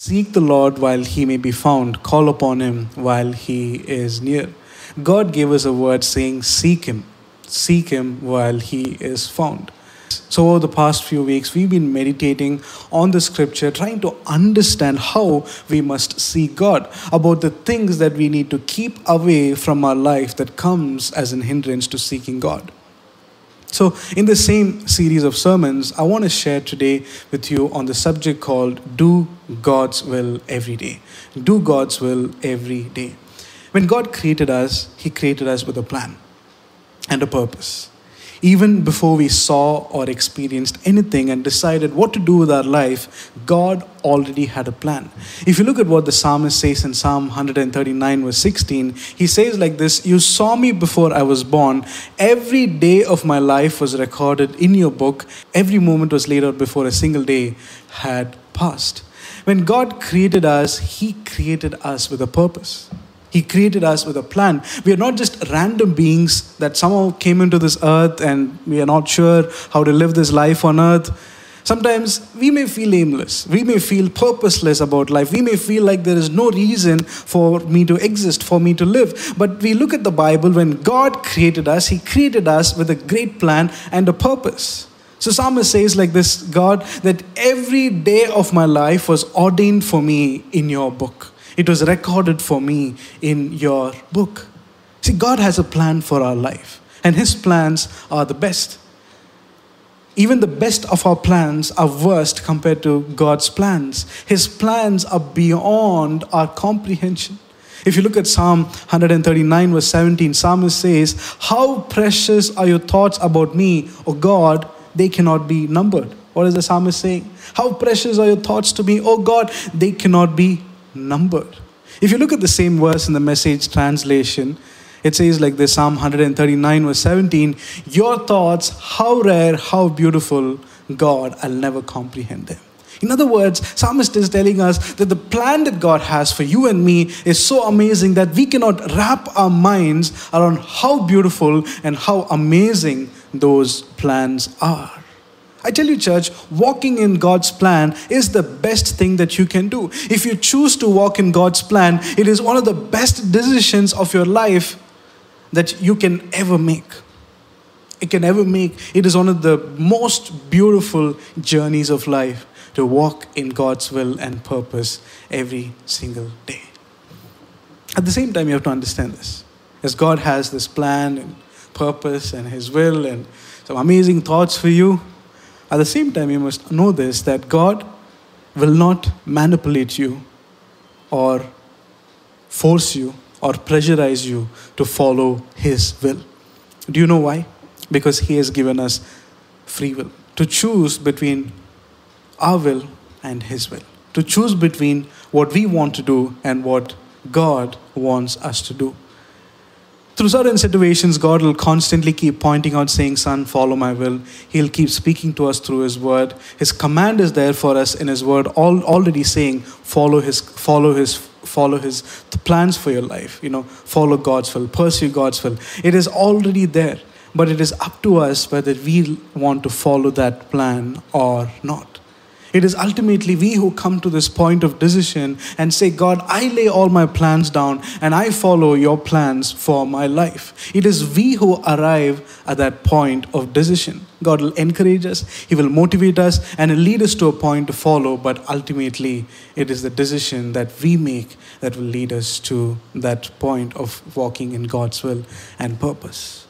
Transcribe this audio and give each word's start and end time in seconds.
Seek 0.00 0.32
the 0.32 0.40
Lord 0.40 0.78
while 0.78 1.02
he 1.02 1.26
may 1.26 1.38
be 1.38 1.50
found, 1.50 2.04
call 2.04 2.28
upon 2.28 2.60
him 2.60 2.86
while 2.94 3.32
he 3.32 3.78
is 3.78 4.22
near. 4.22 4.48
God 5.02 5.32
gave 5.32 5.50
us 5.50 5.64
a 5.64 5.72
word 5.72 6.04
saying, 6.04 6.42
Seek 6.42 6.84
him, 6.84 7.02
seek 7.42 7.88
him 7.88 8.20
while 8.20 8.60
he 8.60 8.96
is 9.00 9.26
found. 9.26 9.72
So, 10.08 10.50
over 10.50 10.60
the 10.60 10.68
past 10.68 11.02
few 11.02 11.24
weeks, 11.24 11.52
we've 11.52 11.68
been 11.68 11.92
meditating 11.92 12.62
on 12.92 13.10
the 13.10 13.20
scripture, 13.20 13.72
trying 13.72 13.98
to 14.02 14.14
understand 14.24 15.00
how 15.00 15.44
we 15.68 15.80
must 15.80 16.20
seek 16.20 16.54
God, 16.54 16.88
about 17.10 17.40
the 17.40 17.50
things 17.50 17.98
that 17.98 18.12
we 18.12 18.28
need 18.28 18.50
to 18.50 18.60
keep 18.60 19.00
away 19.08 19.56
from 19.56 19.84
our 19.84 19.96
life 19.96 20.36
that 20.36 20.54
comes 20.54 21.10
as 21.10 21.32
an 21.32 21.40
hindrance 21.42 21.88
to 21.88 21.98
seeking 21.98 22.38
God. 22.38 22.70
So, 23.70 23.94
in 24.16 24.24
the 24.24 24.34
same 24.34 24.88
series 24.88 25.24
of 25.24 25.36
sermons, 25.36 25.92
I 25.92 26.02
want 26.02 26.24
to 26.24 26.30
share 26.30 26.60
today 26.60 27.04
with 27.30 27.50
you 27.50 27.70
on 27.72 27.86
the 27.86 27.94
subject 27.94 28.40
called 28.40 28.96
Do 28.96 29.28
God's 29.60 30.02
Will 30.02 30.40
Every 30.48 30.76
Day. 30.76 31.00
Do 31.42 31.60
God's 31.60 32.00
Will 32.00 32.30
Every 32.42 32.84
Day. 32.84 33.16
When 33.72 33.86
God 33.86 34.12
created 34.12 34.48
us, 34.48 34.88
He 34.96 35.10
created 35.10 35.46
us 35.46 35.66
with 35.66 35.76
a 35.76 35.82
plan 35.82 36.16
and 37.10 37.22
a 37.22 37.26
purpose 37.26 37.90
even 38.42 38.82
before 38.82 39.16
we 39.16 39.28
saw 39.28 39.78
or 39.88 40.08
experienced 40.08 40.78
anything 40.84 41.30
and 41.30 41.42
decided 41.42 41.94
what 41.94 42.12
to 42.12 42.18
do 42.18 42.36
with 42.36 42.50
our 42.50 42.62
life, 42.62 43.30
God 43.46 43.82
already 44.04 44.46
had 44.46 44.68
a 44.68 44.72
plan. 44.72 45.10
If 45.46 45.58
you 45.58 45.64
look 45.64 45.78
at 45.78 45.86
what 45.86 46.04
the 46.04 46.12
psalmist 46.12 46.60
says 46.60 46.84
in 46.84 46.94
Psalm 46.94 47.26
139, 47.28 48.24
verse 48.24 48.38
16, 48.38 48.94
he 48.94 49.26
says 49.26 49.58
like 49.58 49.78
this 49.78 50.06
You 50.06 50.18
saw 50.18 50.56
me 50.56 50.72
before 50.72 51.12
I 51.12 51.22
was 51.22 51.44
born. 51.44 51.84
Every 52.18 52.66
day 52.66 53.04
of 53.04 53.24
my 53.24 53.38
life 53.38 53.80
was 53.80 53.98
recorded 53.98 54.54
in 54.56 54.74
your 54.74 54.90
book, 54.90 55.26
every 55.54 55.78
moment 55.78 56.12
was 56.12 56.28
laid 56.28 56.44
out 56.44 56.58
before 56.58 56.86
a 56.86 56.92
single 56.92 57.24
day 57.24 57.56
had 57.90 58.36
passed. 58.52 58.98
When 59.44 59.64
God 59.64 60.00
created 60.00 60.44
us, 60.44 60.78
He 60.78 61.14
created 61.24 61.74
us 61.82 62.10
with 62.10 62.20
a 62.20 62.26
purpose. 62.26 62.90
He 63.30 63.42
created 63.42 63.84
us 63.84 64.06
with 64.06 64.16
a 64.16 64.22
plan. 64.22 64.62
We 64.84 64.92
are 64.92 64.96
not 64.96 65.16
just 65.16 65.48
random 65.50 65.94
beings 65.94 66.56
that 66.56 66.76
somehow 66.76 67.10
came 67.18 67.40
into 67.40 67.58
this 67.58 67.76
earth 67.82 68.20
and 68.20 68.58
we 68.66 68.80
are 68.80 68.86
not 68.86 69.08
sure 69.08 69.44
how 69.70 69.84
to 69.84 69.92
live 69.92 70.14
this 70.14 70.32
life 70.32 70.64
on 70.64 70.80
earth. 70.80 71.10
Sometimes 71.64 72.26
we 72.34 72.50
may 72.50 72.66
feel 72.66 72.94
aimless. 72.94 73.46
We 73.46 73.62
may 73.62 73.78
feel 73.78 74.08
purposeless 74.08 74.80
about 74.80 75.10
life. 75.10 75.32
We 75.32 75.42
may 75.42 75.56
feel 75.56 75.84
like 75.84 76.02
there 76.02 76.16
is 76.16 76.30
no 76.30 76.50
reason 76.50 77.00
for 77.04 77.60
me 77.60 77.84
to 77.84 77.96
exist, 77.96 78.42
for 78.42 78.58
me 78.58 78.72
to 78.72 78.86
live. 78.86 79.34
But 79.36 79.60
we 79.60 79.74
look 79.74 79.92
at 79.92 80.02
the 80.02 80.10
Bible, 80.10 80.50
when 80.50 80.80
God 80.80 81.22
created 81.22 81.68
us, 81.68 81.88
He 81.88 81.98
created 81.98 82.48
us 82.48 82.74
with 82.74 82.88
a 82.88 82.94
great 82.94 83.38
plan 83.38 83.70
and 83.92 84.08
a 84.08 84.14
purpose. 84.14 84.86
So 85.18 85.30
Psalmist 85.30 85.72
says 85.72 85.94
like 85.94 86.14
this 86.14 86.40
God, 86.40 86.82
that 87.02 87.22
every 87.36 87.90
day 87.90 88.24
of 88.26 88.54
my 88.54 88.64
life 88.64 89.06
was 89.06 89.24
ordained 89.34 89.84
for 89.84 90.00
me 90.00 90.44
in 90.52 90.70
your 90.70 90.90
book. 90.90 91.34
It 91.58 91.68
was 91.68 91.82
recorded 91.82 92.40
for 92.40 92.60
me 92.60 92.94
in 93.20 93.52
your 93.52 93.92
book. 94.12 94.46
See, 95.00 95.12
God 95.12 95.40
has 95.40 95.58
a 95.58 95.64
plan 95.64 96.02
for 96.02 96.22
our 96.22 96.36
life, 96.36 96.80
and 97.02 97.16
His 97.16 97.34
plans 97.34 97.88
are 98.12 98.24
the 98.24 98.32
best. 98.32 98.78
Even 100.14 100.38
the 100.38 100.46
best 100.46 100.84
of 100.92 101.04
our 101.04 101.16
plans 101.16 101.72
are 101.72 101.88
worst 101.88 102.44
compared 102.44 102.84
to 102.84 103.02
God's 103.16 103.50
plans. 103.50 104.06
His 104.22 104.46
plans 104.46 105.04
are 105.04 105.18
beyond 105.18 106.24
our 106.32 106.46
comprehension. 106.46 107.40
If 107.84 107.96
you 107.96 108.02
look 108.02 108.16
at 108.16 108.28
Psalm 108.28 108.64
139, 108.64 109.72
verse 109.72 109.88
17, 109.88 110.34
Psalmist 110.34 110.80
says, 110.80 111.36
How 111.40 111.80
precious 111.80 112.56
are 112.56 112.68
your 112.68 112.78
thoughts 112.78 113.18
about 113.20 113.56
me, 113.56 113.90
O 114.06 114.12
God, 114.12 114.68
they 114.94 115.08
cannot 115.08 115.48
be 115.48 115.66
numbered. 115.66 116.12
What 116.34 116.46
is 116.46 116.54
the 116.54 116.62
psalmist 116.62 117.00
saying? 117.00 117.28
How 117.54 117.72
precious 117.72 118.16
are 118.18 118.26
your 118.26 118.36
thoughts 118.36 118.70
to 118.74 118.84
me, 118.84 119.00
O 119.00 119.18
God, 119.18 119.50
they 119.74 119.90
cannot 119.90 120.36
be 120.36 120.62
numbered. 120.98 121.56
If 122.00 122.10
you 122.10 122.18
look 122.18 122.32
at 122.32 122.40
the 122.40 122.48
same 122.48 122.78
verse 122.78 123.08
in 123.08 123.14
the 123.14 123.20
message 123.20 123.72
translation, 123.72 124.56
it 125.02 125.14
says 125.14 125.40
like 125.40 125.56
this 125.56 125.74
Psalm 125.74 125.94
139, 125.94 126.86
verse 126.86 126.98
17 126.98 127.56
Your 127.86 128.18
thoughts, 128.26 128.70
how 128.78 129.20
rare, 129.20 129.56
how 129.56 129.88
beautiful, 129.88 130.58
God, 130.96 131.36
I'll 131.42 131.50
never 131.50 131.82
comprehend 131.82 132.48
them. 132.48 132.60
In 133.00 133.12
other 133.12 133.26
words, 133.26 133.66
Psalmist 133.78 134.16
is 134.16 134.28
telling 134.28 134.60
us 134.60 134.94
that 134.94 135.06
the 135.06 135.16
plan 135.16 135.64
that 135.64 135.78
God 135.78 136.00
has 136.00 136.32
for 136.32 136.42
you 136.42 136.66
and 136.66 136.84
me 136.84 137.10
is 137.24 137.44
so 137.44 137.64
amazing 137.68 138.14
that 138.14 138.30
we 138.30 138.46
cannot 138.46 138.80
wrap 138.92 139.28
our 139.36 139.50
minds 139.50 140.28
around 140.32 140.58
how 140.58 141.06
beautiful 141.06 141.64
and 141.84 141.96
how 141.96 142.22
amazing 142.22 143.10
those 143.32 143.82
plans 143.82 144.56
are. 144.60 144.97
I 145.64 145.70
tell 145.70 145.86
you, 145.86 145.96
church, 145.96 146.30
walking 146.50 146.98
in 146.98 147.14
God's 147.14 147.50
plan 147.50 147.96
is 148.10 148.30
the 148.30 148.42
best 148.42 148.96
thing 148.96 149.16
that 149.16 149.38
you 149.38 149.46
can 149.46 149.68
do. 149.68 149.90
If 150.08 150.24
you 150.24 150.36
choose 150.36 150.76
to 150.76 150.88
walk 150.88 151.18
in 151.18 151.32
God's 151.32 151.62
plan, 151.62 152.00
it 152.16 152.28
is 152.28 152.40
one 152.40 152.56
of 152.56 152.64
the 152.64 152.74
best 152.74 153.32
decisions 153.32 153.92
of 153.92 154.14
your 154.14 154.24
life 154.24 154.80
that 155.52 155.80
you 155.82 155.96
can 155.96 156.28
ever 156.32 156.58
make. 156.58 156.84
It 158.00 158.10
can 158.10 158.22
ever 158.22 158.44
make. 158.44 158.94
It 158.94 159.04
is 159.06 159.16
one 159.16 159.28
of 159.28 159.42
the 159.42 159.58
most 159.76 160.50
beautiful 160.50 161.16
journeys 161.40 161.90
of 161.90 162.06
life 162.06 162.46
to 162.74 162.86
walk 162.86 163.26
in 163.34 163.48
God's 163.48 163.90
will 163.90 164.18
and 164.20 164.44
purpose 164.44 165.00
every 165.30 165.72
single 165.84 166.30
day. 166.46 166.62
At 167.96 168.04
the 168.04 168.12
same 168.12 168.32
time, 168.32 168.46
you 168.46 168.54
have 168.54 168.62
to 168.64 168.70
understand 168.70 169.14
this. 169.14 169.42
As 169.82 169.96
God 169.96 170.20
has 170.20 170.52
this 170.52 170.68
plan 170.68 171.18
and 171.18 171.34
purpose 171.74 172.32
and 172.32 172.48
His 172.48 172.70
will 172.70 173.04
and 173.04 173.26
some 173.64 173.76
amazing 173.76 174.20
thoughts 174.20 174.56
for 174.56 174.68
you, 174.68 175.00
at 175.70 175.76
the 175.76 175.84
same 175.84 176.12
time, 176.12 176.30
you 176.30 176.40
must 176.40 176.70
know 176.70 176.92
this 176.92 177.22
that 177.22 177.48
God 177.48 177.84
will 178.56 178.74
not 178.74 179.10
manipulate 179.26 179.98
you 179.98 180.22
or 181.10 181.44
force 182.48 182.96
you 182.96 183.14
or 183.40 183.52
pressurize 183.52 184.26
you 184.26 184.48
to 184.76 184.84
follow 184.84 185.42
His 185.54 185.94
will. 186.02 186.20
Do 186.90 187.00
you 187.00 187.06
know 187.06 187.20
why? 187.20 187.46
Because 187.90 188.20
He 188.20 188.36
has 188.36 188.50
given 188.50 188.80
us 188.80 189.00
free 189.66 189.94
will 189.94 190.10
to 190.36 190.46
choose 190.46 190.98
between 190.98 191.52
our 192.38 192.58
will 192.58 192.88
and 193.22 193.42
His 193.42 193.70
will, 193.70 193.82
to 194.14 194.22
choose 194.22 194.54
between 194.54 195.04
what 195.30 195.52
we 195.52 195.66
want 195.66 195.94
to 195.96 196.02
do 196.02 196.36
and 196.42 196.64
what 196.64 196.94
God 197.30 197.76
wants 197.94 198.36
us 198.38 198.62
to 198.62 198.74
do 198.74 198.94
through 200.18 200.30
certain 200.30 200.58
situations, 200.58 201.16
God 201.16 201.42
will 201.42 201.54
constantly 201.54 202.12
keep 202.12 202.40
pointing 202.40 202.74
out, 202.74 202.90
saying, 202.90 203.18
Son, 203.18 203.44
follow 203.44 203.76
my 203.76 203.92
will. 203.92 204.20
He'll 204.48 204.68
keep 204.68 204.90
speaking 204.90 205.32
to 205.34 205.46
us 205.46 205.60
through 205.60 205.82
His 205.82 205.96
word. 205.96 206.34
His 206.58 206.72
command 206.72 207.20
is 207.20 207.34
there 207.34 207.52
for 207.52 207.76
us 207.76 207.94
in 207.94 208.08
His 208.08 208.24
word, 208.24 208.48
all, 208.48 208.82
already 208.82 209.22
saying, 209.22 209.60
follow 209.60 210.18
His, 210.20 210.40
follow 210.40 210.92
His, 210.92 211.14
follow 211.16 211.78
His 211.78 212.02
plans 212.44 212.76
for 212.76 212.90
your 212.90 213.02
life. 213.02 213.38
You 213.44 213.50
know, 213.50 213.62
follow 213.62 214.16
God's 214.16 214.52
will, 214.52 214.66
pursue 214.66 215.08
God's 215.08 215.40
will. 215.44 215.56
It 215.84 215.94
is 215.94 216.08
already 216.08 216.64
there, 216.64 216.98
but 217.32 217.48
it 217.48 217.60
is 217.60 217.72
up 217.74 218.02
to 218.02 218.16
us 218.16 218.50
whether 218.50 218.74
we 218.74 219.20
want 219.36 219.62
to 219.62 219.70
follow 219.70 220.10
that 220.10 220.50
plan 220.50 221.00
or 221.12 221.48
not. 221.62 221.97
It 222.52 222.64
is 222.64 222.74
ultimately 222.74 223.36
we 223.36 223.54
who 223.54 223.70
come 223.72 224.00
to 224.00 224.10
this 224.10 224.28
point 224.28 224.64
of 224.64 224.78
decision 224.78 225.38
and 225.58 225.72
say, 225.72 225.90
God, 225.90 226.20
I 226.24 226.48
lay 226.48 226.68
all 226.68 226.88
my 226.88 227.06
plans 227.06 227.50
down 227.50 227.82
and 228.00 228.14
I 228.14 228.30
follow 228.30 228.74
your 228.74 228.96
plans 228.96 229.52
for 229.52 229.86
my 229.86 230.06
life. 230.06 230.74
It 230.74 230.86
is 230.86 231.14
we 231.14 231.34
who 231.34 231.62
arrive 231.66 232.42
at 232.46 232.56
that 232.56 232.84
point 232.84 233.26
of 233.34 233.52
decision. 233.52 234.06
God 234.22 234.40
will 234.40 234.52
encourage 234.54 235.06
us, 235.06 235.28
He 235.44 235.54
will 235.54 235.68
motivate 235.68 236.18
us, 236.18 236.54
and 236.56 236.82
lead 236.82 237.02
us 237.02 237.14
to 237.16 237.28
a 237.28 237.32
point 237.32 237.68
to 237.68 237.72
follow, 237.72 238.16
but 238.16 238.48
ultimately, 238.50 239.26
it 239.54 239.70
is 239.70 239.82
the 239.82 239.90
decision 239.90 240.54
that 240.54 240.72
we 240.82 240.96
make 240.96 241.36
that 241.60 241.76
will 241.76 241.84
lead 241.84 242.12
us 242.12 242.40
to 242.40 242.78
that 242.96 243.30
point 243.38 243.76
of 243.76 244.02
walking 244.16 244.54
in 244.54 244.64
God's 244.64 245.04
will 245.04 245.24
and 245.58 245.78
purpose. 245.78 246.47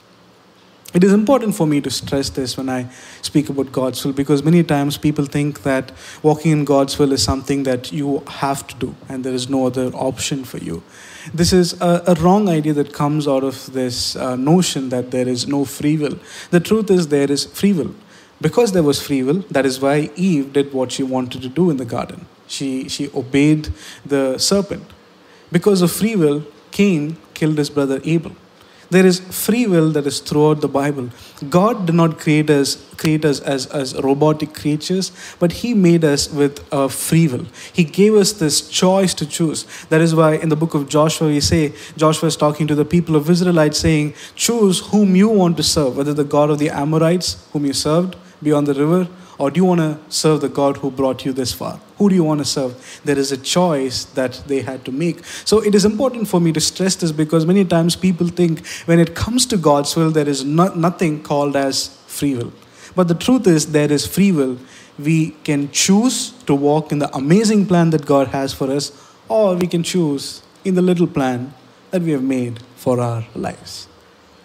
It 0.95 1.05
is 1.05 1.13
important 1.13 1.55
for 1.55 1.67
me 1.67 1.83
to 1.83 1.91
stress 1.91 2.31
this 2.31 2.57
when 2.57 2.71
I 2.71 2.89
speak 3.21 3.51
about 3.51 3.73
God's 3.73 4.03
will 4.03 4.15
because 4.15 4.43
many 4.43 4.65
times 4.65 4.97
people 4.97 5.27
think 5.27 5.63
that 5.63 5.93
walking 6.23 6.51
in 6.51 6.65
God's 6.65 6.99
will 6.99 7.13
is 7.13 7.23
something 7.23 7.65
that 7.65 7.93
you 7.93 8.23
have 8.27 8.67
to 8.69 8.75
do 8.77 8.95
and 9.07 9.23
there 9.23 9.35
is 9.35 9.51
no 9.51 9.67
other 9.67 9.89
option 9.89 10.45
for 10.45 10.57
you. 10.57 10.83
This 11.35 11.53
is 11.53 11.79
a, 11.83 12.03
a 12.07 12.15
wrong 12.15 12.49
idea 12.49 12.73
that 12.73 12.95
comes 12.95 13.29
out 13.29 13.45
of 13.45 13.71
this 13.75 14.17
uh, 14.17 14.37
notion 14.37 14.89
that 14.89 15.11
there 15.11 15.29
is 15.29 15.47
no 15.47 15.67
free 15.67 15.99
will. 15.99 16.19
The 16.51 16.61
truth 16.61 16.91
is, 16.91 17.09
there 17.09 17.31
is 17.31 17.45
free 17.45 17.75
will. 17.75 17.95
Because 18.41 18.73
there 18.73 18.85
was 18.85 19.03
free 19.03 19.23
will, 19.23 19.41
that 19.51 19.67
is 19.67 19.81
why 19.81 20.11
Eve 20.17 20.55
did 20.55 20.73
what 20.73 20.93
she 20.93 21.03
wanted 21.03 21.43
to 21.43 21.49
do 21.49 21.71
in 21.71 21.77
the 21.77 21.85
garden. 21.85 22.27
She, 22.47 22.89
she 22.89 23.11
obeyed 23.15 23.69
the 24.07 24.39
serpent. 24.39 24.85
Because 25.53 25.83
of 25.83 25.93
free 25.93 26.17
will, 26.17 26.47
Cain 26.71 27.19
killed 27.35 27.59
his 27.59 27.69
brother 27.69 28.01
Abel. 28.05 28.33
There 28.91 29.05
is 29.05 29.21
free 29.21 29.67
will 29.67 29.91
that 29.91 30.07
is 30.07 30.21
throughout 30.21 30.63
the 30.63 30.69
Bible. 30.69 31.11
God 31.51 31.85
did 31.85 31.95
not 31.95 32.19
create 32.19 32.49
us, 32.49 32.77
create 32.97 33.25
us 33.25 33.39
as, 33.41 33.67
as 33.67 33.95
robotic 34.01 34.55
creatures, 34.55 35.13
but 35.39 35.53
He 35.53 35.75
made 35.75 36.05
us 36.05 36.31
with 36.33 36.61
free 36.91 37.29
will. 37.29 37.47
He 37.73 37.85
gave 37.85 38.15
us 38.15 38.33
this 38.33 38.67
choice 38.69 39.13
to 39.15 39.27
choose. 39.27 39.67
That 39.91 40.01
is 40.01 40.15
why 40.15 40.37
in 40.37 40.49
the 40.49 40.57
book 40.57 40.73
of 40.73 40.89
Joshua, 40.89 41.29
we 41.29 41.41
say, 41.41 41.75
Joshua 41.99 42.29
is 42.29 42.37
talking 42.37 42.67
to 42.67 42.75
the 42.75 42.87
people 42.87 43.15
of 43.15 43.29
Israelites, 43.29 43.79
saying, 43.79 44.15
Choose 44.35 44.81
whom 44.87 45.15
you 45.15 45.29
want 45.29 45.59
to 45.59 45.63
serve, 45.63 45.99
whether 45.99 46.15
the 46.15 46.25
God 46.25 46.49
of 46.49 46.59
the 46.59 46.71
Amorites, 46.71 47.47
whom 47.53 47.67
you 47.67 47.75
served 47.75 48.17
beyond 48.43 48.67
the 48.67 48.75
river, 48.75 49.07
Or 49.39 49.53
do 49.53 49.59
you 49.59 49.65
want 49.65 49.81
to 49.81 49.99
serve 50.09 50.41
the 50.41 50.49
God 50.49 50.79
who 50.79 50.91
brought 50.91 51.25
you 51.25 51.33
this 51.33 51.53
far? 51.53 51.81
Who 51.99 52.09
do 52.09 52.15
you 52.17 52.25
want 52.25 52.41
to 52.41 52.45
serve? 52.45 53.01
There 53.05 53.17
is 53.17 53.31
a 53.31 53.37
choice 53.37 54.05
that 54.05 54.43
they 54.49 54.63
had 54.63 54.85
to 54.85 54.93
make. 54.93 55.25
So 55.25 55.63
it 55.63 55.77
is 55.77 55.85
important 55.85 56.27
for 56.27 56.41
me 56.41 56.53
to 56.53 56.61
stress 56.61 56.97
this 56.97 57.13
because 57.13 57.47
many 57.47 57.65
times 57.65 57.95
people 57.95 58.27
think 58.27 58.67
when 58.87 58.99
it 58.99 59.15
comes 59.15 59.47
to 59.47 59.57
God's 59.57 59.95
will, 59.95 60.11
there 60.11 60.29
is 60.29 60.45
not, 60.45 60.77
nothing 60.77 61.23
called 61.23 61.55
as 61.55 61.97
free 62.09 62.35
will. 62.35 62.53
But 62.97 63.07
the 63.07 63.15
truth 63.15 63.47
is, 63.47 63.71
there 63.71 63.91
is 63.93 64.07
free 64.07 64.33
will. 64.33 64.59
We 64.99 65.31
can 65.45 65.71
choose 65.71 66.33
to 66.47 66.55
walk 66.55 66.91
in 66.91 66.99
the 66.99 67.15
amazing 67.17 67.67
plan 67.67 67.91
that 67.91 68.05
God 68.05 68.29
has 68.29 68.53
for 68.53 68.69
us, 68.73 68.91
or 69.29 69.55
we 69.55 69.69
can 69.69 69.85
choose 69.85 70.43
in 70.65 70.75
the 70.75 70.83
little 70.83 71.07
plan 71.07 71.55
that 71.93 72.03
we 72.03 72.11
have 72.11 72.25
made 72.25 72.61
for 72.75 73.01
our 73.01 73.25
lives. 73.37 73.87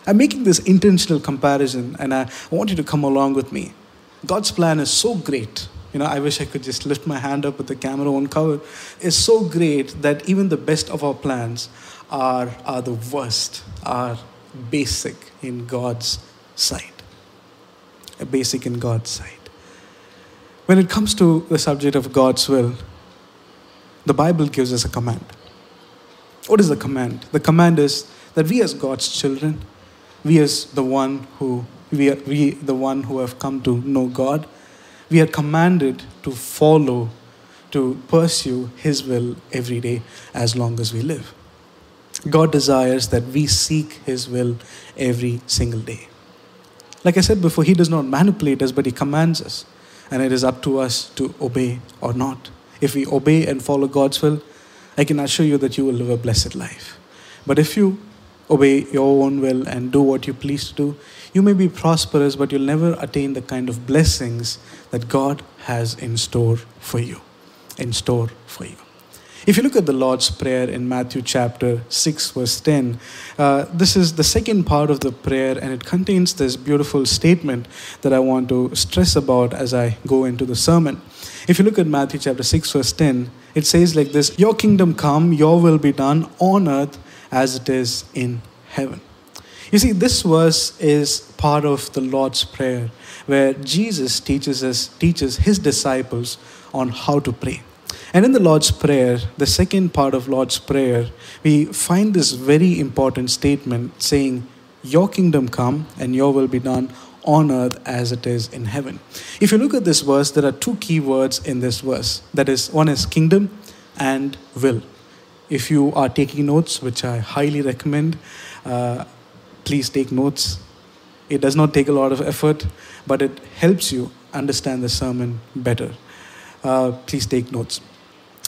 I'm 0.06 0.18
making 0.18 0.44
this 0.44 0.60
intentional 0.60 1.20
comparison, 1.20 1.96
and 1.98 2.14
I 2.14 2.30
want 2.52 2.70
you 2.70 2.76
to 2.76 2.84
come 2.84 3.04
along 3.04 3.34
with 3.34 3.52
me. 3.52 3.74
God's 4.26 4.52
plan 4.52 4.80
is 4.80 4.90
so 4.90 5.16
great. 5.16 5.68
You 5.92 6.00
know, 6.00 6.06
I 6.06 6.20
wish 6.20 6.42
I 6.42 6.46
could 6.46 6.64
just 6.64 6.86
lift 6.86 7.06
my 7.06 7.20
hand 7.20 7.46
up 7.46 7.58
with 7.58 7.68
the 7.68 7.76
camera 7.76 8.12
on 8.12 8.28
cover. 8.28 8.62
It's 9.00 9.16
so 9.16 9.44
great 9.44 10.02
that 10.02 10.28
even 10.28 10.50
the 10.50 10.58
best 10.58 10.90
of 10.90 11.04
our 11.04 11.14
plans 11.14 11.70
are, 12.10 12.52
are 12.66 12.82
the 12.82 12.94
worst, 12.94 13.64
are 13.84 14.18
basic 14.72 15.16
in 15.42 15.68
God's 15.68 16.20
sight. 16.56 17.04
A 18.20 18.26
basic 18.26 18.66
in 18.66 18.80
God's 18.80 19.10
sight. 19.10 19.50
When 20.66 20.80
it 20.80 20.90
comes 20.90 21.14
to 21.16 21.46
the 21.50 21.60
subject 21.60 21.96
of 21.96 22.14
God's 22.14 22.48
will, 22.48 22.76
the 24.06 24.14
Bible 24.14 24.48
gives 24.48 24.72
us 24.72 24.86
a 24.86 24.90
command. 24.90 25.26
What 26.48 26.60
is 26.60 26.70
the 26.70 26.76
command? 26.76 27.26
The 27.32 27.40
command 27.40 27.80
is 27.80 28.10
that 28.34 28.48
we 28.48 28.62
as 28.62 28.74
God's 28.74 29.10
children, 29.10 29.62
we 30.24 30.40
as 30.40 30.66
the 30.66 30.84
one 30.84 31.28
who 31.40 31.66
we, 31.94 32.10
are, 32.10 32.16
we 32.16 32.52
the 32.52 32.76
one 32.76 33.04
who 33.04 33.20
have 33.20 33.40
come 33.40 33.62
to 33.64 33.78
know 33.82 34.08
God, 34.08 34.48
we 35.10 35.22
are 35.22 35.28
commanded 35.28 36.04
to 36.24 36.32
follow, 36.32 37.10
to 37.72 38.02
pursue 38.08 38.70
His 38.78 39.04
will 39.04 39.36
every 39.52 39.80
day 39.80 40.02
as 40.34 40.56
long 40.56 40.80
as 40.80 40.94
we 40.94 41.02
live. 41.02 41.34
God 42.30 42.52
desires 42.52 43.10
that 43.10 43.24
we 43.24 43.48
seek 43.48 43.94
His 44.06 44.30
will 44.30 44.58
every 44.98 45.42
single 45.46 45.82
day. 45.82 46.08
Like 47.04 47.18
I 47.18 47.22
said 47.22 47.42
before, 47.42 47.64
He 47.64 47.74
does 47.74 47.90
not 47.90 48.06
manipulate 48.06 48.62
us, 48.62 48.72
but 48.72 48.86
He 48.86 48.92
commands 48.92 49.42
us. 49.42 49.66
And 50.10 50.22
it 50.22 50.32
is 50.32 50.44
up 50.44 50.62
to 50.64 50.80
us 50.80 51.10
to 51.12 51.34
obey 51.42 51.80
or 52.00 52.14
not. 52.14 52.50
If 52.82 52.96
we 52.96 53.06
obey 53.08 53.46
and 53.48 53.64
follow 53.64 53.88
God's 53.88 54.22
will, 54.22 54.42
I 54.98 55.04
can 55.04 55.20
assure 55.20 55.46
you 55.46 55.58
that 55.58 55.78
you 55.78 55.86
will 55.86 55.94
live 55.94 56.10
a 56.10 56.18
blessed 56.18 56.56
life. 56.56 57.00
But 57.46 57.60
if 57.60 57.76
you 57.76 57.98
obey 58.50 58.86
your 58.92 59.24
own 59.24 59.42
will 59.42 59.68
and 59.68 59.92
do 59.92 60.02
what 60.02 60.28
you 60.28 60.34
please 60.34 60.70
to 60.70 60.76
do, 60.76 60.98
you 61.34 61.42
may 61.42 61.54
be 61.54 61.68
prosperous, 61.68 62.36
but 62.36 62.52
you'll 62.52 62.62
never 62.62 62.96
attain 63.00 63.34
the 63.34 63.42
kind 63.42 63.70
of 63.70 63.86
blessings 63.88 64.60
that 64.92 65.10
God 65.10 65.42
has 65.66 65.96
in 65.96 66.18
store 66.18 66.58
for 66.80 67.00
you. 67.00 67.22
In 67.78 67.92
store 67.92 68.30
for 68.46 68.66
you. 68.66 68.76
If 69.46 69.58
you 69.58 69.64
look 69.64 69.76
at 69.76 69.86
the 69.86 69.94
Lord's 69.94 70.30
Prayer 70.30 70.70
in 70.70 70.88
Matthew 70.88 71.22
chapter 71.22 71.82
6, 71.90 72.32
verse 72.32 72.62
10, 72.62 72.98
uh, 73.38 73.66
this 73.74 73.98
is 73.98 74.16
the 74.16 74.24
second 74.24 74.64
part 74.64 74.90
of 74.90 75.02
the 75.02 75.12
prayer, 75.12 75.58
and 75.62 75.74
it 75.74 75.84
contains 75.84 76.36
this 76.36 76.56
beautiful 76.56 77.06
statement 77.06 77.68
that 78.04 78.14
I 78.14 78.20
want 78.20 78.48
to 78.50 78.74
stress 78.74 79.18
about 79.18 79.54
as 79.54 79.74
I 79.74 79.98
go 80.08 80.24
into 80.24 80.46
the 80.46 80.56
sermon. 80.56 81.02
If 81.46 81.60
you 81.60 81.66
look 81.66 81.78
at 81.78 81.88
Matthew 81.88 82.22
chapter 82.22 82.44
6, 82.44 82.72
verse 82.72 82.94
10, 82.94 83.32
it 83.54 83.66
says 83.66 83.98
like 83.98 84.14
this 84.14 84.38
Your 84.40 84.56
kingdom 84.56 84.96
come, 84.96 85.34
your 85.34 85.60
will 85.60 85.78
be 85.78 85.92
done 85.92 86.30
on 86.40 86.70
earth 86.70 86.98
as 87.30 87.58
it 87.58 87.68
is 87.68 88.06
in 88.14 88.42
heaven. 88.70 89.02
You 89.74 89.80
see, 89.80 89.92
this 89.92 90.22
verse 90.22 90.80
is 90.80 91.22
part 91.36 91.66
of 91.66 91.92
the 91.94 92.02
Lord's 92.02 92.44
Prayer, 92.44 92.92
where 93.26 93.56
Jesus 93.56 94.20
teaches 94.20 94.64
us, 94.64 94.86
teaches 94.86 95.38
his 95.38 95.58
disciples 95.58 96.38
on 96.76 96.90
how 96.90 97.18
to 97.22 97.34
pray. 97.34 97.64
And 98.14 98.24
in 98.24 98.34
the 98.34 98.40
Lord's 98.40 98.70
Prayer, 98.70 99.18
the 99.40 99.48
second 99.48 99.92
part 99.92 100.14
of 100.14 100.28
Lord's 100.28 100.60
Prayer, 100.60 101.10
we 101.44 101.66
find 101.66 102.14
this 102.14 102.34
very 102.34 102.80
important 102.80 103.32
statement 103.32 104.00
saying, 104.00 104.48
Your 104.84 105.10
kingdom 105.10 105.50
come 105.50 105.88
and 105.98 106.16
your 106.16 106.32
will 106.32 106.48
be 106.48 106.60
done 106.60 106.94
on 107.24 107.50
earth 107.50 107.82
as 107.84 108.12
it 108.12 108.28
is 108.28 108.50
in 108.50 108.66
heaven. 108.66 109.00
If 109.42 109.52
you 109.52 109.58
look 109.58 109.74
at 109.74 109.86
this 109.86 110.02
verse, 110.02 110.30
there 110.30 110.46
are 110.46 110.52
two 110.52 110.76
key 110.76 111.00
words 111.00 111.40
in 111.40 111.62
this 111.62 111.82
verse. 111.82 112.22
That 112.32 112.48
is, 112.48 112.70
one 112.70 112.90
is 112.90 113.08
kingdom 113.08 113.50
and 113.98 114.38
will. 114.54 114.84
If 115.50 115.72
you 115.72 115.92
are 115.94 116.10
taking 116.10 116.46
notes, 116.46 116.80
which 116.80 117.04
I 117.04 117.18
highly 117.18 117.64
recommend, 117.64 118.20
uh, 118.66 119.06
please 119.64 119.90
take 119.90 120.12
notes. 120.12 120.60
It 121.30 121.42
does 121.42 121.56
not 121.56 121.74
take 121.74 121.88
a 121.88 121.92
lot 121.92 122.12
of 122.12 122.22
effort, 122.22 122.66
but 123.08 123.22
it 123.22 123.40
helps 123.56 123.92
you 123.92 124.12
understand 124.34 124.84
the 124.84 124.90
sermon 124.90 125.40
better. 125.56 125.92
Uh, 126.64 126.92
please 127.06 127.26
take 127.26 127.52
notes. 127.52 127.82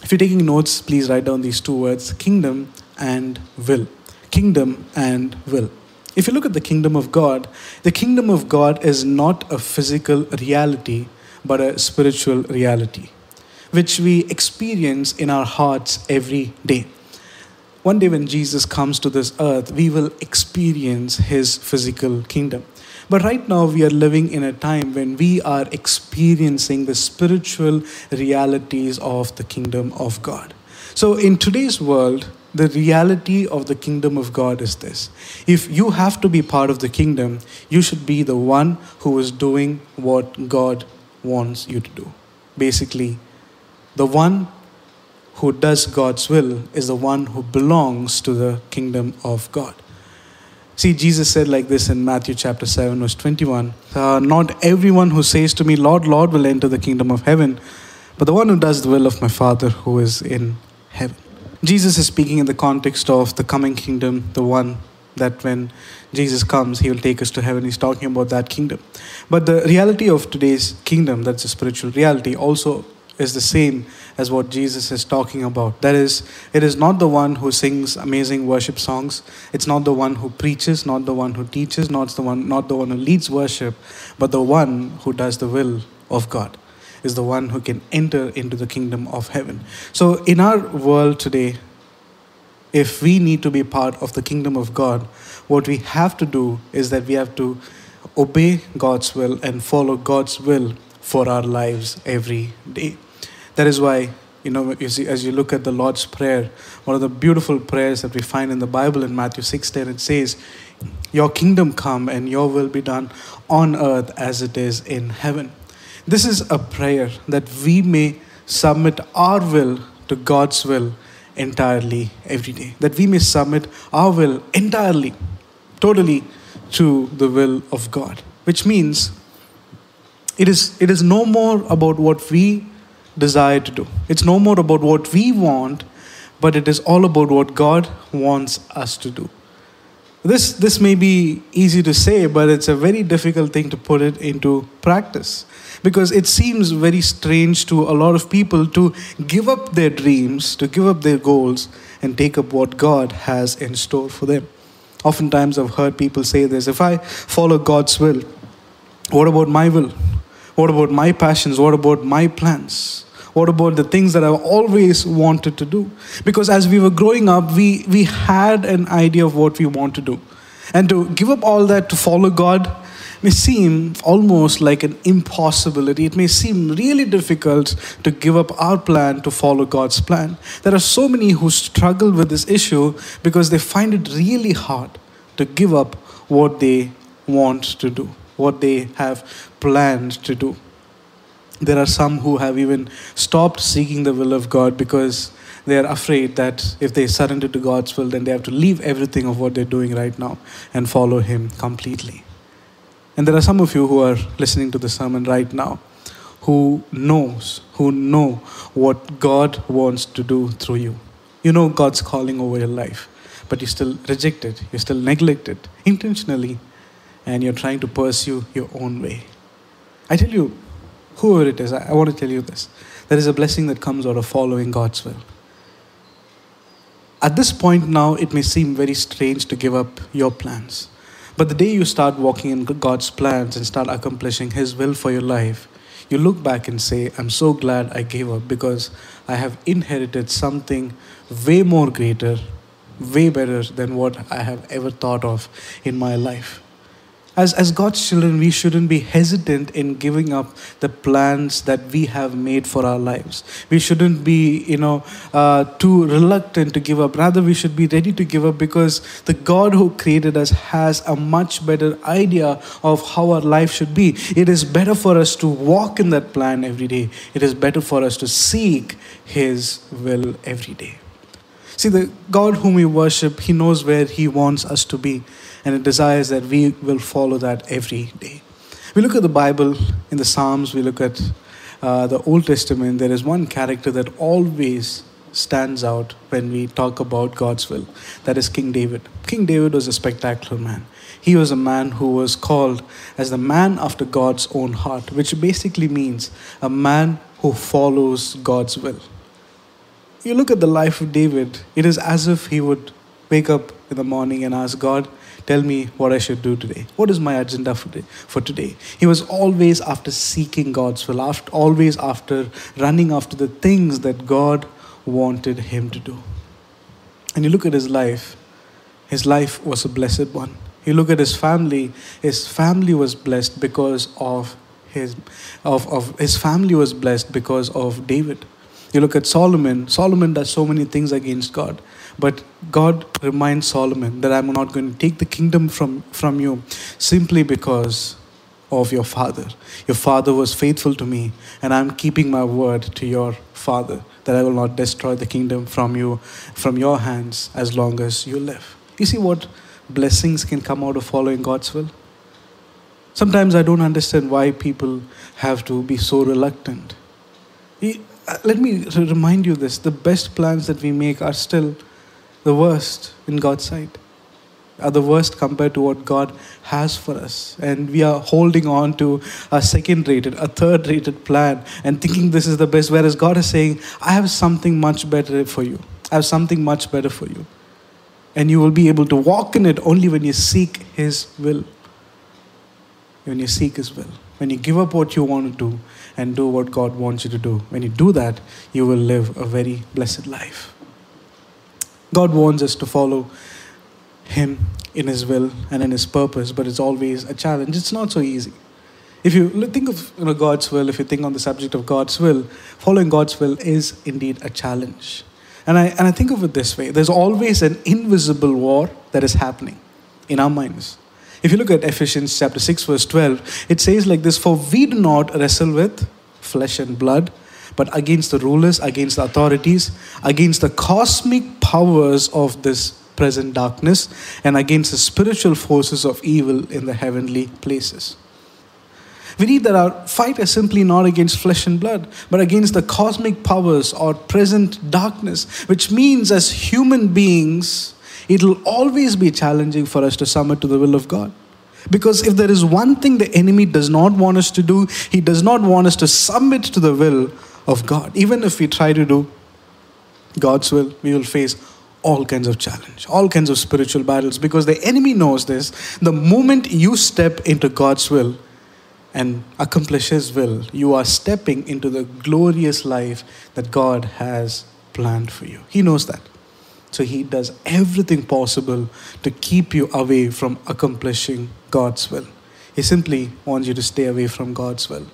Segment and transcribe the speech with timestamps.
[0.03, 3.87] If you're taking notes, please write down these two words kingdom and will.
[4.31, 5.69] Kingdom and will.
[6.15, 7.47] If you look at the kingdom of God,
[7.83, 11.07] the kingdom of God is not a physical reality,
[11.43, 13.09] but a spiritual reality,
[13.71, 16.87] which we experience in our hearts every day.
[17.85, 22.65] One day, when Jesus comes to this earth, we will experience his physical kingdom.
[23.11, 27.83] But right now, we are living in a time when we are experiencing the spiritual
[28.11, 30.55] realities of the kingdom of God.
[30.95, 35.11] So, in today's world, the reality of the kingdom of God is this.
[35.45, 37.37] If you have to be part of the kingdom,
[37.69, 40.85] you should be the one who is doing what God
[41.23, 42.11] wants you to do.
[42.57, 43.19] Basically,
[43.95, 44.47] the one
[45.35, 49.75] who does God's will is the one who belongs to the kingdom of God.
[50.77, 55.23] See, Jesus said like this in Matthew chapter 7, verse 21 uh, Not everyone who
[55.23, 57.59] says to me, Lord, Lord, will enter the kingdom of heaven,
[58.17, 60.57] but the one who does the will of my Father who is in
[60.89, 61.17] heaven.
[61.63, 64.77] Jesus is speaking in the context of the coming kingdom, the one
[65.15, 65.71] that when
[66.13, 67.63] Jesus comes, he will take us to heaven.
[67.63, 68.79] He's talking about that kingdom.
[69.29, 72.85] But the reality of today's kingdom, that's a spiritual reality, also
[73.17, 73.85] is the same
[74.17, 75.81] as what Jesus is talking about.
[75.81, 79.21] That is, it is not the one who sings amazing worship songs.
[79.53, 82.67] It's not the one who preaches, not the one who teaches, not the one, not
[82.67, 83.75] the one who leads worship,
[84.19, 86.57] but the one who does the will of God
[87.03, 89.61] is the one who can enter into the kingdom of heaven.
[89.93, 91.57] So in our world today,
[92.73, 95.03] if we need to be part of the kingdom of God,
[95.47, 97.57] what we have to do is that we have to
[98.17, 102.97] obey God's will and follow God's will for our lives every day.
[103.55, 104.09] That is why,
[104.43, 106.49] you know, you see, as you look at the Lord's Prayer,
[106.83, 109.99] one of the beautiful prayers that we find in the Bible in Matthew 6:10, it
[109.99, 110.35] says,
[111.11, 113.11] Your kingdom come and your will be done
[113.49, 115.51] on earth as it is in heaven.
[116.07, 120.93] This is a prayer that we may submit our will to God's will
[121.35, 122.75] entirely every day.
[122.79, 125.13] That we may submit our will entirely,
[125.79, 126.23] totally
[126.71, 128.21] to the will of God.
[128.43, 129.11] Which means
[130.37, 132.65] it is, it is no more about what we
[133.17, 133.87] desire to do.
[134.07, 135.83] It's no more about what we want,
[136.39, 139.29] but it is all about what God wants us to do.
[140.23, 144.01] This, this may be easy to say, but it's a very difficult thing to put
[144.01, 145.45] it into practice.
[145.85, 148.91] because it seems very strange to a lot of people to
[149.27, 151.69] give up their dreams, to give up their goals,
[152.01, 154.47] and take up what God has in store for them.
[155.03, 158.21] Oftentimes, I've heard people say this if I follow God's will,
[159.11, 159.89] what about my will?
[160.55, 161.59] What about my passions?
[161.59, 163.04] What about my plans?
[163.35, 165.91] What about the things that I've always wanted to do?
[166.23, 169.93] Because as we were growing up, we, we had an idea of what we want
[169.95, 170.21] to do.
[170.73, 172.73] And to give up all that to follow God
[173.21, 176.05] may seem almost like an impossibility.
[176.05, 180.37] It may seem really difficult to give up our plan to follow God's plan.
[180.63, 184.91] There are so many who struggle with this issue because they find it really hard
[185.35, 185.95] to give up
[186.29, 186.91] what they
[187.27, 190.55] want to do, what they have planned to do.
[191.61, 195.31] There are some who have even stopped seeking the will of God because
[195.65, 198.81] they are afraid that if they surrender to God's will, then they have to leave
[198.81, 200.37] everything of what they're doing right now
[200.73, 202.23] and follow Him completely.
[203.17, 205.79] And there are some of you who are listening to the sermon right now
[206.41, 208.33] who knows, who know
[208.75, 210.95] what God wants to do through you.
[211.41, 213.07] You know God's calling over your life,
[213.49, 216.59] but you still reject it, you still neglect it intentionally,
[217.25, 219.23] and you're trying to pursue your own way.
[220.07, 220.55] I tell you,
[221.17, 222.69] whoever it is, I, I want to tell you this.
[223.07, 225.17] There is a blessing that comes out of following God's will.
[227.21, 230.89] At this point now, it may seem very strange to give up your plans.
[231.37, 235.11] But the day you start walking in God's plans and start accomplishing His will for
[235.11, 235.67] your life,
[236.09, 238.91] you look back and say, I'm so glad I gave up because
[239.27, 240.93] I have inherited something
[241.45, 242.37] way more greater,
[242.99, 245.49] way better than what I have ever thought of
[245.83, 246.61] in my life
[247.37, 252.05] as, as God's children, we shouldn't be hesitant in giving up the plans that we
[252.05, 253.43] have made for our lives.
[253.69, 257.17] We shouldn't be, you know, uh, too reluctant to give up.
[257.17, 261.01] Rather, we should be ready to give up because the God who created us has
[261.07, 264.15] a much better idea of how our life should be.
[264.35, 267.09] It is better for us to walk in that plan every day.
[267.33, 270.99] It is better for us to seek His will every day.
[271.77, 275.23] See, the God whom we worship, He knows where He wants us to be
[275.65, 278.41] and it desires that we will follow that every day.
[278.95, 279.75] We look at the Bible
[280.11, 281.19] in the Psalms, we look at
[281.81, 285.03] uh, the Old Testament, there is one character that always
[285.33, 287.85] stands out when we talk about God's will.
[288.23, 289.01] That is King David.
[289.27, 290.85] King David was a spectacular man.
[291.19, 292.83] He was a man who was called
[293.17, 296.31] as the man after God's own heart, which basically means
[296.61, 298.99] a man who follows God's will.
[300.23, 302.91] You look at the life of David, it is as if he would
[303.29, 305.07] wake up in the morning and ask God,
[305.45, 306.87] Tell me what I should do today.
[306.95, 308.07] What is my agenda for today?
[308.27, 308.75] For today?
[308.99, 314.25] He was always after seeking God's will, after, always after running after the things that
[314.25, 314.67] God
[315.05, 316.23] wanted him to do.
[317.35, 318.35] And you look at his life,
[319.07, 320.57] his life was a blessed one.
[320.83, 324.55] You look at his family, his family was blessed because of
[324.87, 325.15] his
[325.63, 328.45] of, of his family was blessed because of David.
[328.93, 331.81] You look at Solomon, Solomon does so many things against God.
[332.17, 336.63] But God reminds Solomon that I'm not going to take the kingdom from, from you
[336.97, 338.15] simply because
[338.71, 339.47] of your father.
[339.87, 341.31] Your father was faithful to me,
[341.61, 345.65] and I'm keeping my word to your father that I will not destroy the kingdom
[345.65, 346.17] from you,
[346.55, 348.75] from your hands, as long as you live.
[348.97, 349.47] You see what
[349.89, 351.89] blessings can come out of following God's will?
[353.13, 355.01] Sometimes I don't understand why people
[355.37, 356.95] have to be so reluctant.
[357.81, 361.75] Uh, let me remind you this the best plans that we make are still
[362.45, 363.97] the worst in God's sight,
[364.79, 366.31] are the worst compared to what God
[366.63, 367.57] has for us.
[367.59, 369.21] And we are holding on to
[369.51, 373.37] a second rated, a third rated plan and thinking this is the best, whereas God
[373.37, 375.79] is saying, I have something much better for you.
[376.11, 377.45] I have something much better for you.
[378.35, 381.63] And you will be able to walk in it only when you seek His will.
[383.23, 384.11] When you seek His will.
[384.37, 385.79] When you give up what you want to do
[386.15, 387.59] and do what God wants you to do.
[387.69, 388.39] When you do that,
[388.71, 390.74] you will live a very blessed life.
[392.15, 393.29] God wants us to follow
[394.23, 394.57] Him
[394.93, 397.75] in His will and in His purpose, but it's always a challenge.
[397.75, 398.53] It's not so easy.
[399.25, 401.85] If you think of you know, God's will, if you think on the subject of
[401.85, 402.43] God's will,
[402.77, 405.25] following God's will is indeed a challenge.
[405.67, 409.23] And I, and I think of it this way there's always an invisible war that
[409.23, 409.77] is happening
[410.29, 410.97] in our minds.
[411.43, 414.85] If you look at Ephesians chapter 6, verse 12, it says like this For we
[414.85, 416.07] do not wrestle with
[416.39, 417.31] flesh and blood,
[417.75, 419.91] but against the rulers, against the authorities,
[420.23, 424.09] against the cosmic powers of this present darkness,
[424.43, 428.17] and against the spiritual forces of evil in the heavenly places.
[429.37, 432.81] We read that our fight is simply not against flesh and blood, but against the
[432.81, 437.93] cosmic powers or present darkness, which means as human beings,
[438.29, 441.33] it will always be challenging for us to submit to the will of God.
[441.89, 445.21] Because if there is one thing the enemy does not want us to do, he
[445.21, 447.31] does not want us to submit to the will
[447.67, 448.15] of God.
[448.15, 449.31] Even if we try to do
[450.39, 451.55] God's will, we will face
[452.01, 455.97] all kinds of challenge, all kinds of spiritual battles because the enemy knows this.
[455.97, 458.37] The moment you step into God's will
[459.13, 463.23] and accomplish his will, you are stepping into the glorious life
[463.55, 465.61] that God has planned for you.
[465.67, 466.21] He knows that.
[466.91, 468.89] So he does everything possible
[469.23, 472.27] to keep you away from accomplishing God's will.
[472.75, 475.07] He simply wants you to stay away from God's will.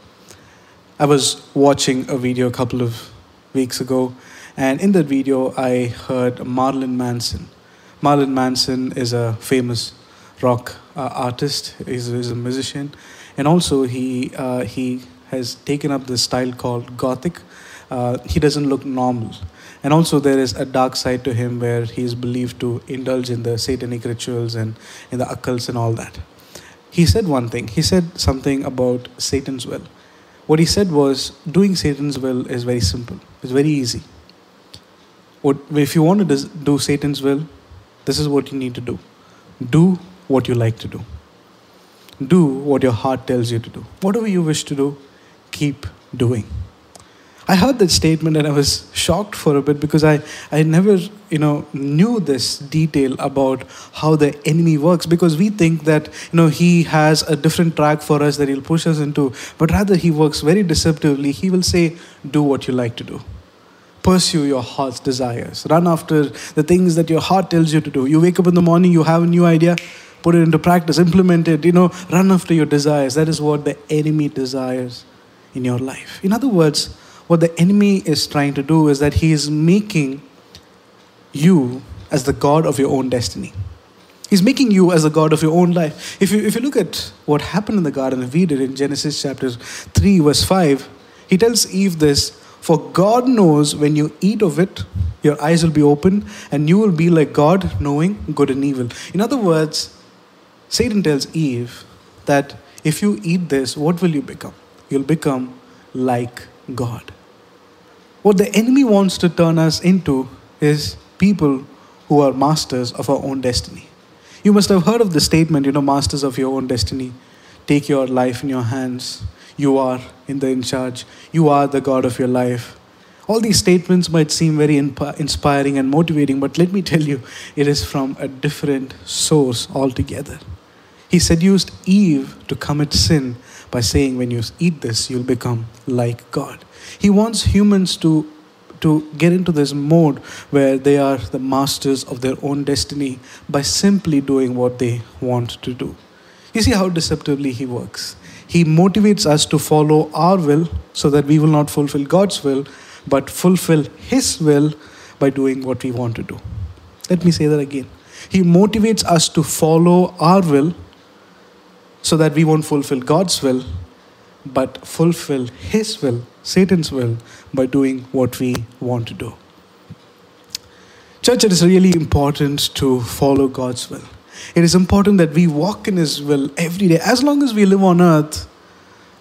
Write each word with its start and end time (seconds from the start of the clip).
I 1.02 1.06
was 1.06 1.42
watching 1.56 2.08
a 2.12 2.16
video 2.16 2.46
a 2.46 2.52
couple 2.52 2.84
of 2.84 3.12
weeks 3.56 3.82
ago, 3.82 4.14
and 4.56 4.80
in 4.80 4.92
that 4.92 5.08
video, 5.08 5.52
I 5.58 5.88
heard 5.88 6.46
Marilyn 6.46 6.96
Manson. 6.96 7.48
Marilyn 8.04 8.36
Manson 8.36 8.92
is 8.92 9.12
a 9.12 9.34
famous 9.40 9.94
rock 10.44 10.76
uh, 10.96 11.10
artist, 11.12 11.74
he's, 11.88 12.06
he's, 12.06 12.30
a 12.30 12.36
musician, 12.36 12.94
and 13.36 13.48
also 13.48 13.82
he, 13.86 14.32
uh, 14.36 14.64
he 14.64 15.02
has 15.32 15.56
taken 15.56 15.90
up 15.90 16.06
this 16.06 16.22
style 16.22 16.52
called 16.52 16.96
Gothic. 16.98 17.40
Uh, 17.90 18.20
he 18.26 18.40
doesn't 18.40 18.70
look 18.70 18.86
normal. 18.86 19.32
And 19.84 19.94
also, 19.94 20.20
there 20.20 20.38
is 20.38 20.54
a 20.54 20.66
dark 20.66 20.96
side 20.96 21.24
to 21.24 21.34
him 21.34 21.60
where 21.60 21.86
he 21.86 22.04
is 22.04 22.14
believed 22.14 22.60
to 22.60 22.80
indulge 22.88 23.32
in 23.32 23.42
the 23.42 23.58
satanic 23.58 24.06
rituals 24.06 24.54
and 24.54 24.76
in 25.10 25.18
the 25.18 25.26
occults 25.26 25.68
and 25.68 25.80
all 25.80 25.94
that. 25.94 26.20
He 26.92 27.08
said 27.08 27.28
one 27.28 27.50
thing. 27.50 27.70
He 27.70 27.82
said 27.82 28.20
something 28.20 28.64
about 28.64 29.08
Satan's 29.18 29.66
will. 29.66 29.82
What 30.48 30.60
he 30.60 30.66
said 30.66 30.92
was, 30.92 31.32
doing 31.50 31.76
Satan's 31.76 32.20
will 32.20 32.48
is 32.48 32.64
very 32.64 32.80
simple. 32.80 33.20
It's 33.42 33.52
very 33.52 33.70
easy. 33.70 34.02
What, 35.42 35.58
if 35.72 35.96
you 35.96 36.04
want 36.04 36.28
to 36.28 36.46
do 36.46 36.78
Satan's 36.78 37.22
will, 37.22 37.48
this 38.06 38.20
is 38.20 38.28
what 38.28 38.52
you 38.52 38.58
need 38.58 38.76
to 38.76 38.82
do. 38.82 39.00
Do 39.70 40.00
what 40.28 40.48
you 40.48 40.56
like 40.56 40.78
to 40.80 40.88
do. 40.88 41.02
Do 42.26 42.46
what 42.46 42.84
your 42.84 42.92
heart 42.92 43.28
tells 43.28 43.52
you 43.52 43.60
to 43.60 43.70
do. 43.70 43.86
Whatever 44.02 44.28
you 44.28 44.42
wish 44.42 44.64
to 44.66 44.76
do, 44.76 44.98
keep 45.52 45.86
doing. 46.16 46.46
I 47.48 47.56
heard 47.56 47.80
that 47.80 47.90
statement 47.90 48.38
and 48.38 48.48
I 48.48 48.52
was 48.52 48.90
shocked 48.94 49.36
for 49.36 49.58
a 49.58 49.62
bit 49.62 49.80
because 49.80 50.04
I, 50.04 50.22
I 50.52 50.64
never 50.64 50.98
you 51.30 51.40
know 51.40 51.66
knew 51.74 52.20
this 52.20 52.60
detail 52.60 53.16
about 53.20 53.64
how 53.94 54.16
the 54.16 54.40
enemy 54.48 54.78
works 54.78 55.06
because 55.06 55.38
we 55.38 55.50
think 55.50 55.86
that 55.86 56.08
you 56.08 56.38
know 56.38 56.48
he 56.48 56.84
has 56.84 57.24
a 57.24 57.36
different 57.36 57.76
track 57.76 58.02
for 58.02 58.22
us 58.22 58.38
that 58.38 58.48
he'll 58.48 58.62
push 58.62 58.86
us 58.86 59.00
into 59.00 59.34
but 59.58 59.72
rather 59.72 59.96
he 59.96 60.12
works 60.12 60.42
very 60.42 60.64
deceptively. 60.64 61.32
He 61.32 61.50
will 61.50 61.64
say 61.64 61.98
do 62.30 62.44
what 62.44 62.68
you 62.68 62.74
like 62.74 62.96
to 62.98 63.04
do. 63.04 63.22
Pursue 64.04 64.46
your 64.46 64.64
heart's 64.64 65.00
desires. 65.00 65.66
Run 65.70 65.88
after 65.88 66.24
the 66.60 66.64
things 66.64 66.96
that 66.96 67.10
your 67.10 67.22
heart 67.22 67.50
tells 67.52 67.74
you 67.74 67.82
to 67.82 67.90
do. 67.90 68.06
You 68.06 68.20
wake 68.20 68.40
up 68.40 68.48
in 68.48 68.56
the 68.56 68.62
morning 68.62 68.92
you 68.92 69.04
have 69.04 69.24
a 69.24 69.28
new 69.28 69.46
idea 69.46 69.76
put 70.22 70.36
it 70.36 70.42
into 70.42 70.60
practice 70.60 71.00
implement 71.00 71.48
it 71.48 71.66
you 71.66 71.72
know 71.72 71.90
run 72.12 72.32
after 72.32 72.54
your 72.54 72.68
desires. 72.68 73.16
That 73.16 73.28
is 73.28 73.42
what 73.42 73.66
the 73.66 73.78
enemy 73.90 74.30
desires 74.30 75.06
in 75.56 75.66
your 75.66 75.80
life. 75.80 76.24
In 76.24 76.34
other 76.34 76.48
words 76.48 76.96
what 77.32 77.40
the 77.40 77.58
enemy 77.58 78.00
is 78.00 78.28
trying 78.28 78.54
to 78.54 78.62
do 78.62 78.90
is 78.90 79.00
that 79.00 79.14
he 79.14 79.32
is 79.32 79.50
making 79.50 80.22
you 81.32 81.82
as 82.12 82.26
the 82.26 82.34
God 82.34 82.66
of 82.66 82.78
your 82.78 82.90
own 82.92 83.08
destiny. 83.08 83.54
He's 84.30 84.44
making 84.44 84.72
you 84.72 84.92
as 84.92 85.04
the 85.04 85.10
God 85.10 85.32
of 85.32 85.42
your 85.42 85.54
own 85.54 85.72
life. 85.72 86.22
If 86.22 86.34
you, 86.34 86.40
if 86.46 86.56
you 86.56 86.62
look 86.62 86.76
at 86.76 87.14
what 87.26 87.42
happened 87.42 87.78
in 87.78 87.86
the 87.86 87.92
Garden 87.92 88.22
of 88.22 88.36
Eden 88.36 88.60
in 88.60 88.76
Genesis 88.76 89.22
chapter 89.22 89.50
3, 89.50 90.20
verse 90.20 90.44
5, 90.44 90.90
he 91.30 91.38
tells 91.38 91.74
Eve 91.74 92.00
this 92.00 92.32
For 92.60 92.78
God 92.78 93.30
knows 93.30 93.78
when 93.78 93.96
you 93.96 94.12
eat 94.20 94.42
of 94.42 94.60
it, 94.60 94.84
your 95.24 95.42
eyes 95.42 95.64
will 95.64 95.72
be 95.72 95.82
open 95.82 96.26
and 96.52 96.68
you 96.68 96.78
will 96.80 96.92
be 96.92 97.10
like 97.10 97.32
God, 97.32 97.80
knowing 97.80 98.26
good 98.36 98.50
and 98.50 98.66
evil. 98.66 98.90
In 99.14 99.22
other 99.22 99.38
words, 99.38 99.98
Satan 100.68 101.02
tells 101.02 101.34
Eve 101.34 101.86
that 102.26 102.58
if 102.84 103.02
you 103.02 103.22
eat 103.24 103.48
this, 103.48 103.78
what 103.78 104.02
will 104.02 104.12
you 104.12 104.22
become? 104.22 104.54
You'll 104.90 105.04
become 105.16 105.58
like 105.94 106.50
God. 106.76 107.11
What 108.24 108.38
the 108.38 108.54
enemy 108.54 108.84
wants 108.84 109.18
to 109.20 109.30
turn 109.30 109.58
us 109.58 109.82
into 109.82 110.30
is 110.60 110.96
people 111.18 111.66
who 112.08 112.20
are 112.22 112.34
masters 112.34 112.92
of 112.94 113.10
our 113.10 113.18
own 113.24 113.42
destiny. 113.42 113.88
You 114.44 114.54
must 114.54 114.70
have 114.70 114.84
heard 114.84 115.02
of 115.02 115.14
the 115.14 115.22
statement, 115.22 115.66
you 115.66 115.72
know, 115.72 115.82
masters 115.82 116.24
of 116.24 116.38
your 116.38 116.56
own 116.56 116.68
destiny. 116.68 117.14
Take 117.68 117.90
your 117.90 118.08
life 118.08 118.44
in 118.44 118.50
your 118.50 118.64
hands. 118.64 119.24
You 119.58 119.78
are 119.78 120.02
in 120.28 120.40
the 120.40 120.48
in 120.48 120.62
charge. 120.62 121.06
You 121.32 121.50
are 121.50 121.68
the 121.68 121.82
God 121.82 122.06
of 122.06 122.20
your 122.20 122.28
life. 122.28 122.78
All 123.28 123.40
these 123.40 123.60
statements 123.60 124.10
might 124.10 124.30
seem 124.30 124.58
very 124.58 124.78
inspiring 124.78 125.78
and 125.78 125.90
motivating, 125.90 126.40
but 126.40 126.58
let 126.58 126.72
me 126.72 126.82
tell 126.82 127.02
you, 127.02 127.22
it 127.56 127.68
is 127.68 127.86
from 127.86 128.18
a 128.20 128.28
different 128.28 128.94
source 129.06 129.68
altogether. 129.74 130.40
He 131.10 131.20
seduced 131.20 131.72
Eve 131.86 132.36
to 132.48 132.56
commit 132.56 132.94
sin 132.94 133.36
by 133.70 133.82
saying, 133.82 134.18
When 134.18 134.32
you 134.32 134.42
eat 134.60 134.82
this, 134.82 135.10
you'll 135.10 135.24
become 135.24 135.68
like 135.88 136.30
God. 136.32 136.66
He 137.02 137.10
wants 137.10 137.44
humans 137.46 137.98
to, 137.98 138.32
to 138.82 139.10
get 139.18 139.34
into 139.34 139.52
this 139.52 139.74
mode 139.74 140.20
where 140.52 140.78
they 140.78 140.98
are 141.00 141.18
the 141.18 141.40
masters 141.40 142.04
of 142.04 142.22
their 142.22 142.36
own 142.44 142.64
destiny 142.64 143.20
by 143.50 143.64
simply 143.64 144.22
doing 144.22 144.56
what 144.56 144.78
they 144.78 145.02
want 145.20 145.62
to 145.64 145.74
do. 145.74 145.96
You 146.54 146.62
see 146.62 146.72
how 146.72 146.90
deceptively 146.90 147.54
he 147.54 147.66
works. 147.66 148.16
He 148.48 148.64
motivates 148.66 149.26
us 149.26 149.48
to 149.48 149.58
follow 149.58 150.12
our 150.14 150.38
will 150.38 150.70
so 150.94 151.10
that 151.10 151.26
we 151.26 151.40
will 151.40 151.48
not 151.48 151.70
fulfill 151.72 152.04
God's 152.04 152.44
will, 152.44 152.66
but 153.08 153.30
fulfill 153.30 153.84
His 153.98 154.40
will 154.40 154.74
by 155.18 155.32
doing 155.32 155.64
what 155.64 155.84
we 155.84 155.92
want 155.92 156.18
to 156.18 156.24
do. 156.24 156.38
Let 157.10 157.26
me 157.26 157.32
say 157.32 157.48
that 157.48 157.60
again. 157.60 157.90
He 158.30 158.42
motivates 158.42 159.04
us 159.06 159.30
to 159.30 159.42
follow 159.42 160.14
our 160.20 160.42
will 160.42 160.76
so 162.02 162.18
that 162.18 162.34
we 162.34 162.44
won't 162.44 162.66
fulfill 162.66 163.00
God's 163.00 163.42
will, 163.42 163.64
but 164.46 164.86
fulfill 164.86 165.48
His 165.48 166.02
will, 166.02 166.26
Satan's 166.44 166.92
will, 166.92 167.18
by 167.54 167.66
doing 167.66 168.02
what 168.12 168.40
we 168.40 168.66
want 168.80 169.08
to 169.10 169.14
do. 169.14 169.34
Church, 171.22 171.44
it 171.44 171.52
is 171.52 171.64
really 171.66 171.92
important 171.96 172.74
to 172.76 173.02
follow 173.02 173.48
God's 173.48 173.90
will. 173.90 174.04
It 174.56 174.64
is 174.64 174.74
important 174.74 175.20
that 175.20 175.34
we 175.34 175.46
walk 175.46 175.88
in 175.88 175.98
His 175.98 176.22
will 176.22 176.50
every 176.58 176.88
day. 176.88 177.00
As 177.00 177.22
long 177.22 177.44
as 177.44 177.54
we 177.54 177.66
live 177.66 177.84
on 177.84 178.02
earth, 178.02 178.48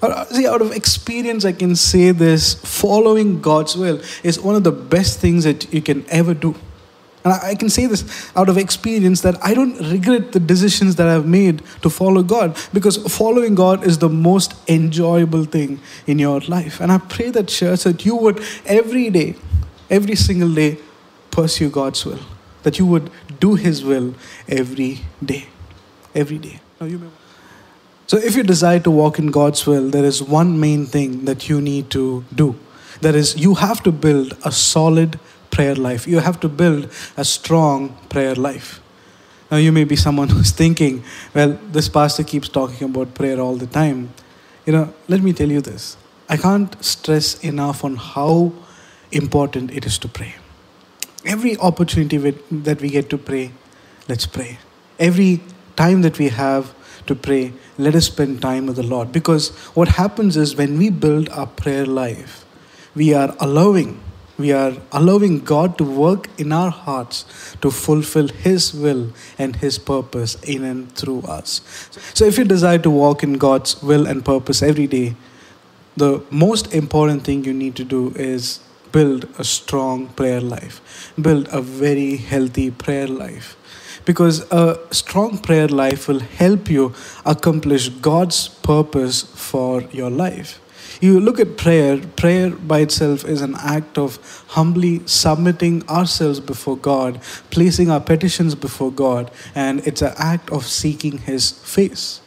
uh, 0.03 0.25
see, 0.27 0.47
out 0.47 0.63
of 0.63 0.73
experience, 0.73 1.45
I 1.45 1.53
can 1.53 1.77
say 1.77 2.11
this 2.11 2.55
following 2.55 3.41
God's 3.43 3.77
will 3.77 4.01
is 4.23 4.41
one 4.41 4.55
of 4.55 4.65
the 4.65 4.73
best 4.73 5.21
things 5.21 5.45
that 5.45 5.73
you 5.75 5.83
can 5.83 6.07
ever 6.09 6.33
do. 6.33 6.55
And 7.25 7.35
I 7.35 7.55
can 7.55 7.69
say 7.69 7.87
this 7.87 8.33
out 8.35 8.49
of 8.49 8.57
experience 8.57 9.21
that 9.21 9.37
I 9.45 9.53
don't 9.53 9.79
regret 9.91 10.33
the 10.33 10.41
decisions 10.41 10.97
that 10.97 11.07
I've 11.07 11.27
made 11.27 11.63
to 11.83 11.91
follow 11.91 12.23
God 12.23 12.57
because 12.73 12.97
following 13.15 13.55
God 13.55 13.85
is 13.85 13.99
the 13.99 14.09
most 14.09 14.55
enjoyable 14.69 15.45
thing 15.45 15.81
in 16.07 16.19
your 16.19 16.41
life. 16.41 16.81
And 16.81 16.91
I 16.91 16.99
pray 16.99 17.31
that, 17.31 17.49
church, 17.49 17.85
that 17.85 18.07
you 18.07 18.17
would 18.17 18.43
every 18.65 19.11
day, 19.11 19.35
every 19.91 20.17
single 20.17 20.55
day, 20.55 20.79
pursue 21.31 21.69
God's 21.69 22.05
will, 22.07 22.21
that 22.63 22.79
you 22.79 22.87
would 22.87 23.11
do 23.39 23.55
His 23.55 23.85
will 23.85 24.15
every 24.49 25.01
day. 25.25 25.47
Every 26.15 26.39
day. 26.39 26.61
So, 28.07 28.17
if 28.17 28.35
you 28.35 28.43
desire 28.43 28.81
to 28.81 28.91
walk 28.91 29.19
in 29.19 29.31
God's 29.31 29.67
will, 29.67 29.91
there 29.91 30.05
is 30.05 30.23
one 30.23 30.59
main 30.59 30.87
thing 30.87 31.27
that 31.27 31.49
you 31.49 31.61
need 31.61 31.91
to 31.91 32.25
do. 32.35 32.57
That 33.03 33.15
is, 33.15 33.37
you 33.37 33.55
have 33.55 33.83
to 33.85 33.93
build 33.93 34.37
a 34.45 34.51
solid 34.51 35.21
prayer 35.51 35.75
life. 35.75 36.07
You 36.07 36.19
have 36.19 36.41
to 36.41 36.49
build 36.49 36.91
a 37.17 37.25
strong 37.25 37.97
prayer 38.09 38.35
life. 38.35 38.81
Now, 39.51 39.57
you 39.57 39.73
may 39.73 39.85
be 39.85 39.97
someone 39.97 40.29
who's 40.35 40.51
thinking, 40.51 41.03
well, 41.35 41.59
this 41.73 41.89
pastor 41.89 42.25
keeps 42.25 42.49
talking 42.49 42.89
about 42.89 43.15
prayer 43.15 43.41
all 43.41 43.57
the 43.57 43.67
time. 43.67 44.11
You 44.67 44.73
know, 44.73 44.95
let 45.09 45.23
me 45.23 45.33
tell 45.33 45.51
you 45.51 45.61
this 45.61 45.97
I 46.29 46.37
can't 46.37 46.83
stress 46.85 47.43
enough 47.43 47.85
on 47.85 47.97
how 47.97 48.53
important 49.11 49.73
it 49.73 49.85
is 49.85 49.99
to 49.99 50.09
pray. 50.09 50.35
Every 51.25 51.57
opportunity 51.59 52.19
that 52.51 52.81
we 52.81 52.89
get 52.89 53.11
to 53.11 53.19
pray, 53.19 53.53
let's 54.09 54.27
pray. 54.27 54.59
Every 54.99 55.41
time 55.77 56.03
that 56.03 56.19
we 56.19 56.29
have 56.29 56.75
to 57.07 57.15
pray, 57.15 57.53
let 57.79 57.95
us 57.95 58.07
spend 58.07 58.41
time 58.41 58.67
with 58.67 58.77
the 58.77 58.83
Lord. 58.83 59.13
Because 59.13 59.49
what 59.75 59.89
happens 59.89 60.37
is 60.37 60.55
when 60.55 60.79
we 60.79 60.91
build 60.91 61.29
our 61.31 61.47
prayer 61.47 61.85
life, 61.85 62.45
we 62.95 63.13
are 63.13 63.35
allowing 63.41 64.01
we 64.41 64.53
are 64.53 64.73
allowing 64.93 65.41
God 65.41 65.77
to 65.79 65.85
work 65.85 66.29
in 66.39 66.53
our 66.53 66.71
hearts 66.71 67.25
to 67.61 67.71
fulfill 67.71 68.29
His 68.29 68.73
will 68.75 69.13
and 69.39 69.57
His 69.57 69.79
purpose 69.79 70.37
in 70.43 70.65
and 70.65 70.91
through 70.95 71.21
us. 71.23 71.61
So, 72.15 72.25
if 72.25 72.39
you 72.39 72.45
desire 72.45 72.79
to 72.79 72.91
walk 72.91 73.23
in 73.23 73.35
God's 73.35 73.83
will 73.83 74.07
and 74.07 74.25
purpose 74.25 74.63
every 74.63 74.87
day, 74.87 75.15
the 75.97 76.23
most 76.31 76.75
important 76.75 77.25
thing 77.25 77.45
you 77.45 77.53
need 77.53 77.77
to 77.77 77.85
do 77.85 78.13
is 78.17 78.61
build 78.93 79.29
a 79.39 79.45
strong 79.45 80.09
prayer 80.09 80.41
life, 80.41 81.13
build 81.21 81.49
a 81.53 81.61
very 81.61 82.17
healthy 82.17 82.71
prayer 82.71 83.07
life. 83.07 83.57
because 84.05 84.41
a 84.51 84.79
strong 84.91 85.39
prayer 85.39 85.69
life 85.69 86.09
will 86.09 86.21
help 86.21 86.71
you 86.71 86.93
accomplish 87.25 87.89
God's 87.89 88.49
purpose 88.49 89.23
for 89.23 89.83
your 89.93 90.11
life. 90.11 90.61
You 91.01 91.19
look 91.19 91.41
at 91.41 91.57
prayer, 91.57 91.99
prayer 91.99 92.51
by 92.51 92.81
itself 92.81 93.25
is 93.25 93.41
an 93.41 93.55
act 93.59 93.97
of 93.97 94.19
humbly 94.49 95.01
submitting 95.07 95.89
ourselves 95.89 96.41
before 96.41 96.77
God, 96.77 97.23
placing 97.51 97.91
our 97.91 98.01
petitions 98.01 98.55
before 98.55 98.93
God, 98.93 99.31
and 99.55 99.81
it's 99.87 100.03
an 100.03 100.13
act 100.19 100.51
of 100.51 100.67
seeking 100.67 101.19
His 101.19 101.53
face. 101.53 102.21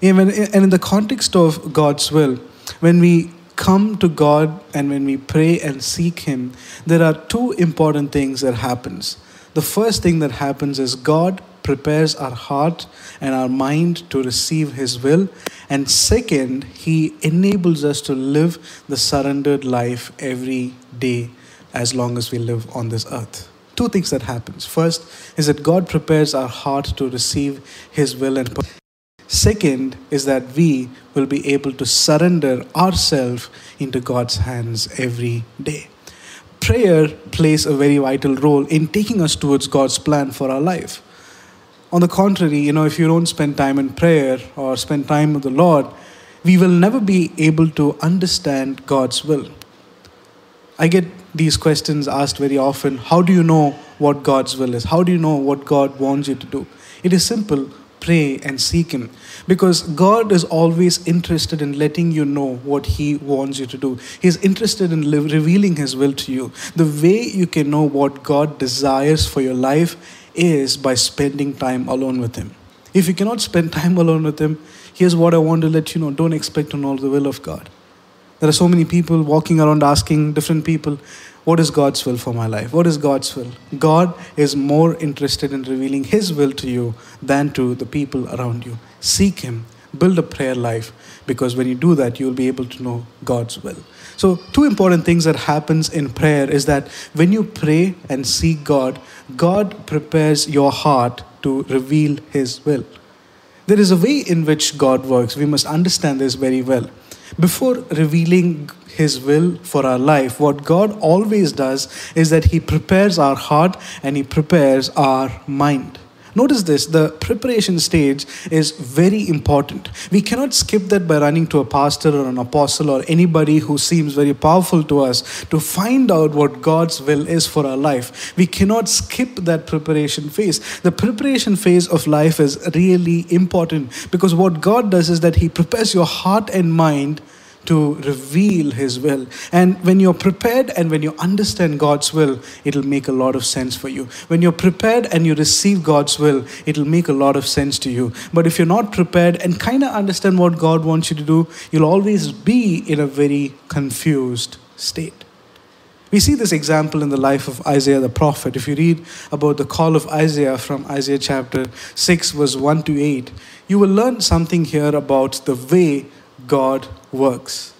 Even, 0.00 0.30
and 0.30 0.64
in 0.64 0.70
the 0.70 0.78
context 0.78 1.36
of 1.36 1.72
God's 1.72 2.10
will, 2.10 2.36
when 2.80 2.98
we 3.00 3.30
come 3.54 3.96
to 3.98 4.08
God 4.08 4.60
and 4.74 4.90
when 4.90 5.04
we 5.04 5.16
pray 5.16 5.60
and 5.60 5.82
seek 5.82 6.20
Him, 6.20 6.52
there 6.84 7.02
are 7.04 7.14
two 7.14 7.52
important 7.52 8.10
things 8.10 8.40
that 8.40 8.54
happens. 8.54 9.18
The 9.54 9.62
first 9.62 10.02
thing 10.02 10.18
that 10.18 10.32
happens 10.32 10.80
is 10.80 10.96
God 10.96 11.40
prepares 11.66 12.14
our 12.14 12.30
heart 12.30 12.86
and 13.20 13.34
our 13.34 13.48
mind 13.48 14.08
to 14.10 14.22
receive 14.22 14.72
His 14.72 15.02
will. 15.02 15.28
And 15.68 15.90
second, 15.90 16.64
He 16.64 17.14
enables 17.20 17.84
us 17.84 18.00
to 18.02 18.14
live 18.14 18.84
the 18.88 18.96
surrendered 18.96 19.64
life 19.64 20.12
every 20.18 20.74
day 20.98 21.30
as 21.74 21.94
long 21.94 22.16
as 22.16 22.30
we 22.30 22.38
live 22.38 22.74
on 22.74 22.88
this 22.88 23.04
earth. 23.12 23.50
Two 23.74 23.88
things 23.88 24.08
that 24.10 24.22
happens. 24.22 24.64
First 24.64 25.04
is 25.36 25.48
that 25.48 25.62
God 25.62 25.86
prepares 25.86 26.34
our 26.34 26.48
heart 26.48 26.86
to 26.96 27.10
receive 27.10 27.60
His 27.92 28.16
will 28.16 28.38
and 28.38 28.48
Second 29.28 29.96
is 30.10 30.24
that 30.24 30.44
we 30.56 30.88
will 31.14 31.26
be 31.26 31.46
able 31.52 31.72
to 31.72 31.84
surrender 31.84 32.64
ourselves 32.76 33.50
into 33.78 34.00
God's 34.00 34.36
hands 34.36 34.88
every 34.98 35.44
day. 35.60 35.88
Prayer 36.60 37.08
plays 37.08 37.66
a 37.66 37.76
very 37.76 37.98
vital 37.98 38.36
role 38.36 38.66
in 38.66 38.86
taking 38.86 39.20
us 39.20 39.34
towards 39.34 39.66
God's 39.66 39.98
plan 39.98 40.30
for 40.30 40.50
our 40.50 40.60
life. 40.60 41.02
On 41.96 42.02
the 42.02 42.08
contrary, 42.08 42.58
you 42.58 42.74
know, 42.74 42.84
if 42.84 42.98
you 42.98 43.06
don't 43.06 43.24
spend 43.24 43.56
time 43.56 43.78
in 43.78 43.88
prayer 43.88 44.38
or 44.54 44.76
spend 44.76 45.08
time 45.08 45.32
with 45.32 45.44
the 45.44 45.50
Lord, 45.50 45.86
we 46.44 46.58
will 46.58 46.68
never 46.68 47.00
be 47.00 47.32
able 47.38 47.70
to 47.70 47.96
understand 48.02 48.84
God's 48.84 49.24
will. 49.24 49.48
I 50.78 50.88
get 50.88 51.06
these 51.34 51.56
questions 51.56 52.06
asked 52.06 52.36
very 52.36 52.58
often 52.58 52.98
How 52.98 53.22
do 53.22 53.32
you 53.32 53.42
know 53.42 53.70
what 53.96 54.22
God's 54.22 54.58
will 54.58 54.74
is? 54.74 54.84
How 54.84 55.02
do 55.02 55.10
you 55.10 55.16
know 55.16 55.36
what 55.36 55.64
God 55.64 55.98
wants 55.98 56.28
you 56.28 56.34
to 56.34 56.46
do? 56.46 56.66
It 57.02 57.14
is 57.14 57.24
simple 57.24 57.70
pray 58.00 58.38
and 58.38 58.60
seek 58.60 58.92
Him. 58.92 59.10
Because 59.48 59.82
God 59.82 60.32
is 60.32 60.44
always 60.44 61.06
interested 61.06 61.62
in 61.62 61.78
letting 61.78 62.12
you 62.12 62.24
know 62.24 62.56
what 62.56 62.86
He 62.86 63.16
wants 63.16 63.58
you 63.58 63.66
to 63.66 63.78
do. 63.78 63.98
He's 64.20 64.36
interested 64.38 64.92
in 64.92 65.10
revealing 65.10 65.76
His 65.76 65.96
will 65.96 66.12
to 66.12 66.32
you. 66.32 66.52
The 66.76 66.84
way 66.84 67.22
you 67.22 67.46
can 67.46 67.70
know 67.70 67.82
what 67.82 68.22
God 68.22 68.58
desires 68.58 69.26
for 69.26 69.40
your 69.40 69.54
life 69.54 69.96
is 70.36 70.76
by 70.76 70.94
spending 70.94 71.54
time 71.54 71.88
alone 71.88 72.20
with 72.20 72.36
Him. 72.36 72.54
If 72.94 73.08
you 73.08 73.14
cannot 73.14 73.40
spend 73.40 73.72
time 73.72 73.98
alone 73.98 74.22
with 74.22 74.38
Him, 74.38 74.58
here's 74.94 75.16
what 75.16 75.34
I 75.34 75.38
want 75.38 75.62
to 75.62 75.68
let 75.68 75.94
you 75.94 76.00
know 76.00 76.10
don't 76.10 76.32
expect 76.32 76.70
to 76.70 76.76
know 76.76 76.96
the 76.96 77.10
will 77.10 77.26
of 77.26 77.42
God. 77.42 77.68
There 78.38 78.48
are 78.48 78.52
so 78.52 78.68
many 78.68 78.84
people 78.84 79.22
walking 79.22 79.60
around 79.60 79.82
asking 79.82 80.34
different 80.34 80.64
people, 80.64 80.98
what 81.44 81.60
is 81.60 81.70
God's 81.70 82.04
will 82.04 82.18
for 82.18 82.34
my 82.34 82.46
life? 82.46 82.72
What 82.72 82.86
is 82.86 82.98
God's 82.98 83.34
will? 83.34 83.52
God 83.78 84.12
is 84.36 84.56
more 84.56 84.96
interested 84.96 85.52
in 85.52 85.62
revealing 85.62 86.04
His 86.04 86.32
will 86.32 86.52
to 86.52 86.68
you 86.68 86.94
than 87.22 87.52
to 87.52 87.74
the 87.74 87.86
people 87.86 88.28
around 88.34 88.66
you. 88.66 88.78
Seek 89.00 89.40
Him, 89.40 89.64
build 89.96 90.18
a 90.18 90.22
prayer 90.22 90.54
life, 90.54 90.92
because 91.26 91.56
when 91.56 91.66
you 91.66 91.74
do 91.74 91.94
that, 91.94 92.20
you'll 92.20 92.34
be 92.34 92.48
able 92.48 92.66
to 92.66 92.82
know 92.82 93.06
God's 93.24 93.62
will. 93.62 93.78
So, 94.16 94.36
two 94.52 94.64
important 94.64 95.04
things 95.04 95.24
that 95.24 95.36
happens 95.36 95.88
in 95.88 96.10
prayer 96.10 96.48
is 96.50 96.66
that 96.66 96.88
when 97.14 97.32
you 97.32 97.44
pray 97.44 97.94
and 98.08 98.26
seek 98.26 98.64
God, 98.64 99.00
God 99.36 99.86
prepares 99.86 100.48
your 100.48 100.72
heart 100.72 101.22
to 101.42 101.62
reveal 101.64 102.18
His 102.30 102.64
will. 102.64 102.84
There 103.66 103.78
is 103.78 103.90
a 103.90 103.96
way 103.96 104.20
in 104.20 104.44
which 104.44 104.78
God 104.78 105.04
works. 105.04 105.36
We 105.36 105.46
must 105.46 105.66
understand 105.66 106.20
this 106.20 106.34
very 106.34 106.62
well. 106.62 106.88
Before 107.38 107.74
revealing 107.90 108.70
his 108.96 109.20
will 109.20 109.56
for 109.58 109.84
our 109.84 109.98
life, 109.98 110.40
what 110.40 110.64
God 110.64 110.98
always 111.00 111.52
does 111.52 111.86
is 112.14 112.30
that 112.30 112.46
He 112.46 112.60
prepares 112.60 113.18
our 113.18 113.36
heart 113.36 113.76
and 114.02 114.16
He 114.16 114.22
prepares 114.22 114.88
our 114.90 115.42
mind. 115.46 115.98
Notice 116.36 116.64
this 116.64 116.84
the 116.84 117.08
preparation 117.08 117.80
stage 117.80 118.26
is 118.50 118.72
very 118.72 119.26
important. 119.26 119.88
We 120.12 120.20
cannot 120.20 120.52
skip 120.52 120.82
that 120.90 121.08
by 121.08 121.16
running 121.18 121.46
to 121.46 121.60
a 121.60 121.64
pastor 121.64 122.10
or 122.10 122.28
an 122.28 122.36
apostle 122.36 122.90
or 122.90 123.02
anybody 123.08 123.58
who 123.58 123.78
seems 123.78 124.12
very 124.12 124.34
powerful 124.34 124.82
to 124.84 125.00
us 125.00 125.46
to 125.46 125.58
find 125.58 126.10
out 126.10 126.32
what 126.32 126.60
God's 126.60 127.00
will 127.00 127.26
is 127.26 127.46
for 127.46 127.66
our 127.66 127.76
life. 127.76 128.36
We 128.36 128.46
cannot 128.46 128.90
skip 128.90 129.36
that 129.46 129.66
preparation 129.66 130.28
phase. 130.28 130.60
The 130.80 130.92
preparation 130.92 131.56
phase 131.56 131.88
of 131.88 132.06
life 132.06 132.38
is 132.38 132.58
really 132.74 133.24
important 133.30 134.08
because 134.10 134.34
what 134.34 134.60
God 134.60 134.90
does 134.90 135.08
is 135.08 135.20
that 135.20 135.36
He 135.36 135.48
prepares 135.48 135.94
your 135.94 136.04
heart 136.04 136.50
and 136.50 136.70
mind 136.70 137.22
to 137.66 137.94
reveal 137.96 138.70
His 138.70 138.98
will. 138.98 139.26
And 139.52 139.82
when 139.84 140.00
you're 140.00 140.14
prepared 140.14 140.70
and 140.70 140.90
when 140.90 141.02
you 141.02 141.14
understand 141.18 141.78
God's 141.78 142.12
will, 142.12 142.40
it'll 142.64 142.86
make 142.86 143.08
a 143.08 143.12
lot 143.12 143.36
of 143.36 143.44
sense 143.44 143.76
for 143.76 143.88
you. 143.88 144.04
When 144.28 144.42
you're 144.42 144.52
prepared 144.52 145.06
and 145.06 145.26
you 145.26 145.34
receive 145.34 145.82
God's 145.82 146.18
will, 146.18 146.44
it'll 146.64 146.84
make 146.84 147.08
a 147.08 147.12
lot 147.12 147.36
of 147.36 147.46
sense 147.46 147.78
to 147.80 147.90
you. 147.90 148.12
But 148.32 148.46
if 148.46 148.58
you're 148.58 148.66
not 148.66 148.92
prepared 148.92 149.36
and 149.36 149.60
kind 149.60 149.82
of 149.82 149.92
understand 149.92 150.38
what 150.38 150.58
God 150.58 150.84
wants 150.84 151.10
you 151.10 151.16
to 151.16 151.22
do, 151.22 151.48
you'll 151.70 151.84
always 151.84 152.32
be 152.32 152.78
in 152.90 153.00
a 153.00 153.06
very 153.06 153.54
confused 153.68 154.58
state. 154.76 155.24
We 156.12 156.20
see 156.20 156.34
this 156.34 156.52
example 156.52 157.02
in 157.02 157.08
the 157.08 157.16
life 157.16 157.48
of 157.48 157.66
Isaiah 157.66 157.98
the 157.98 158.08
prophet. 158.08 158.54
If 158.54 158.68
you 158.68 158.76
read 158.76 159.04
about 159.32 159.56
the 159.56 159.64
call 159.64 159.96
of 159.96 160.06
Isaiah 160.06 160.56
from 160.56 160.86
Isaiah 160.86 161.18
chapter 161.18 161.66
6, 161.96 162.30
verse 162.30 162.54
1 162.54 162.84
to 162.84 163.00
8, 163.00 163.32
you 163.66 163.78
will 163.80 163.90
learn 163.90 164.20
something 164.20 164.64
here 164.64 164.94
about 164.94 165.44
the 165.46 165.56
way 165.56 166.06
God 166.46 166.88
works. 167.12 167.74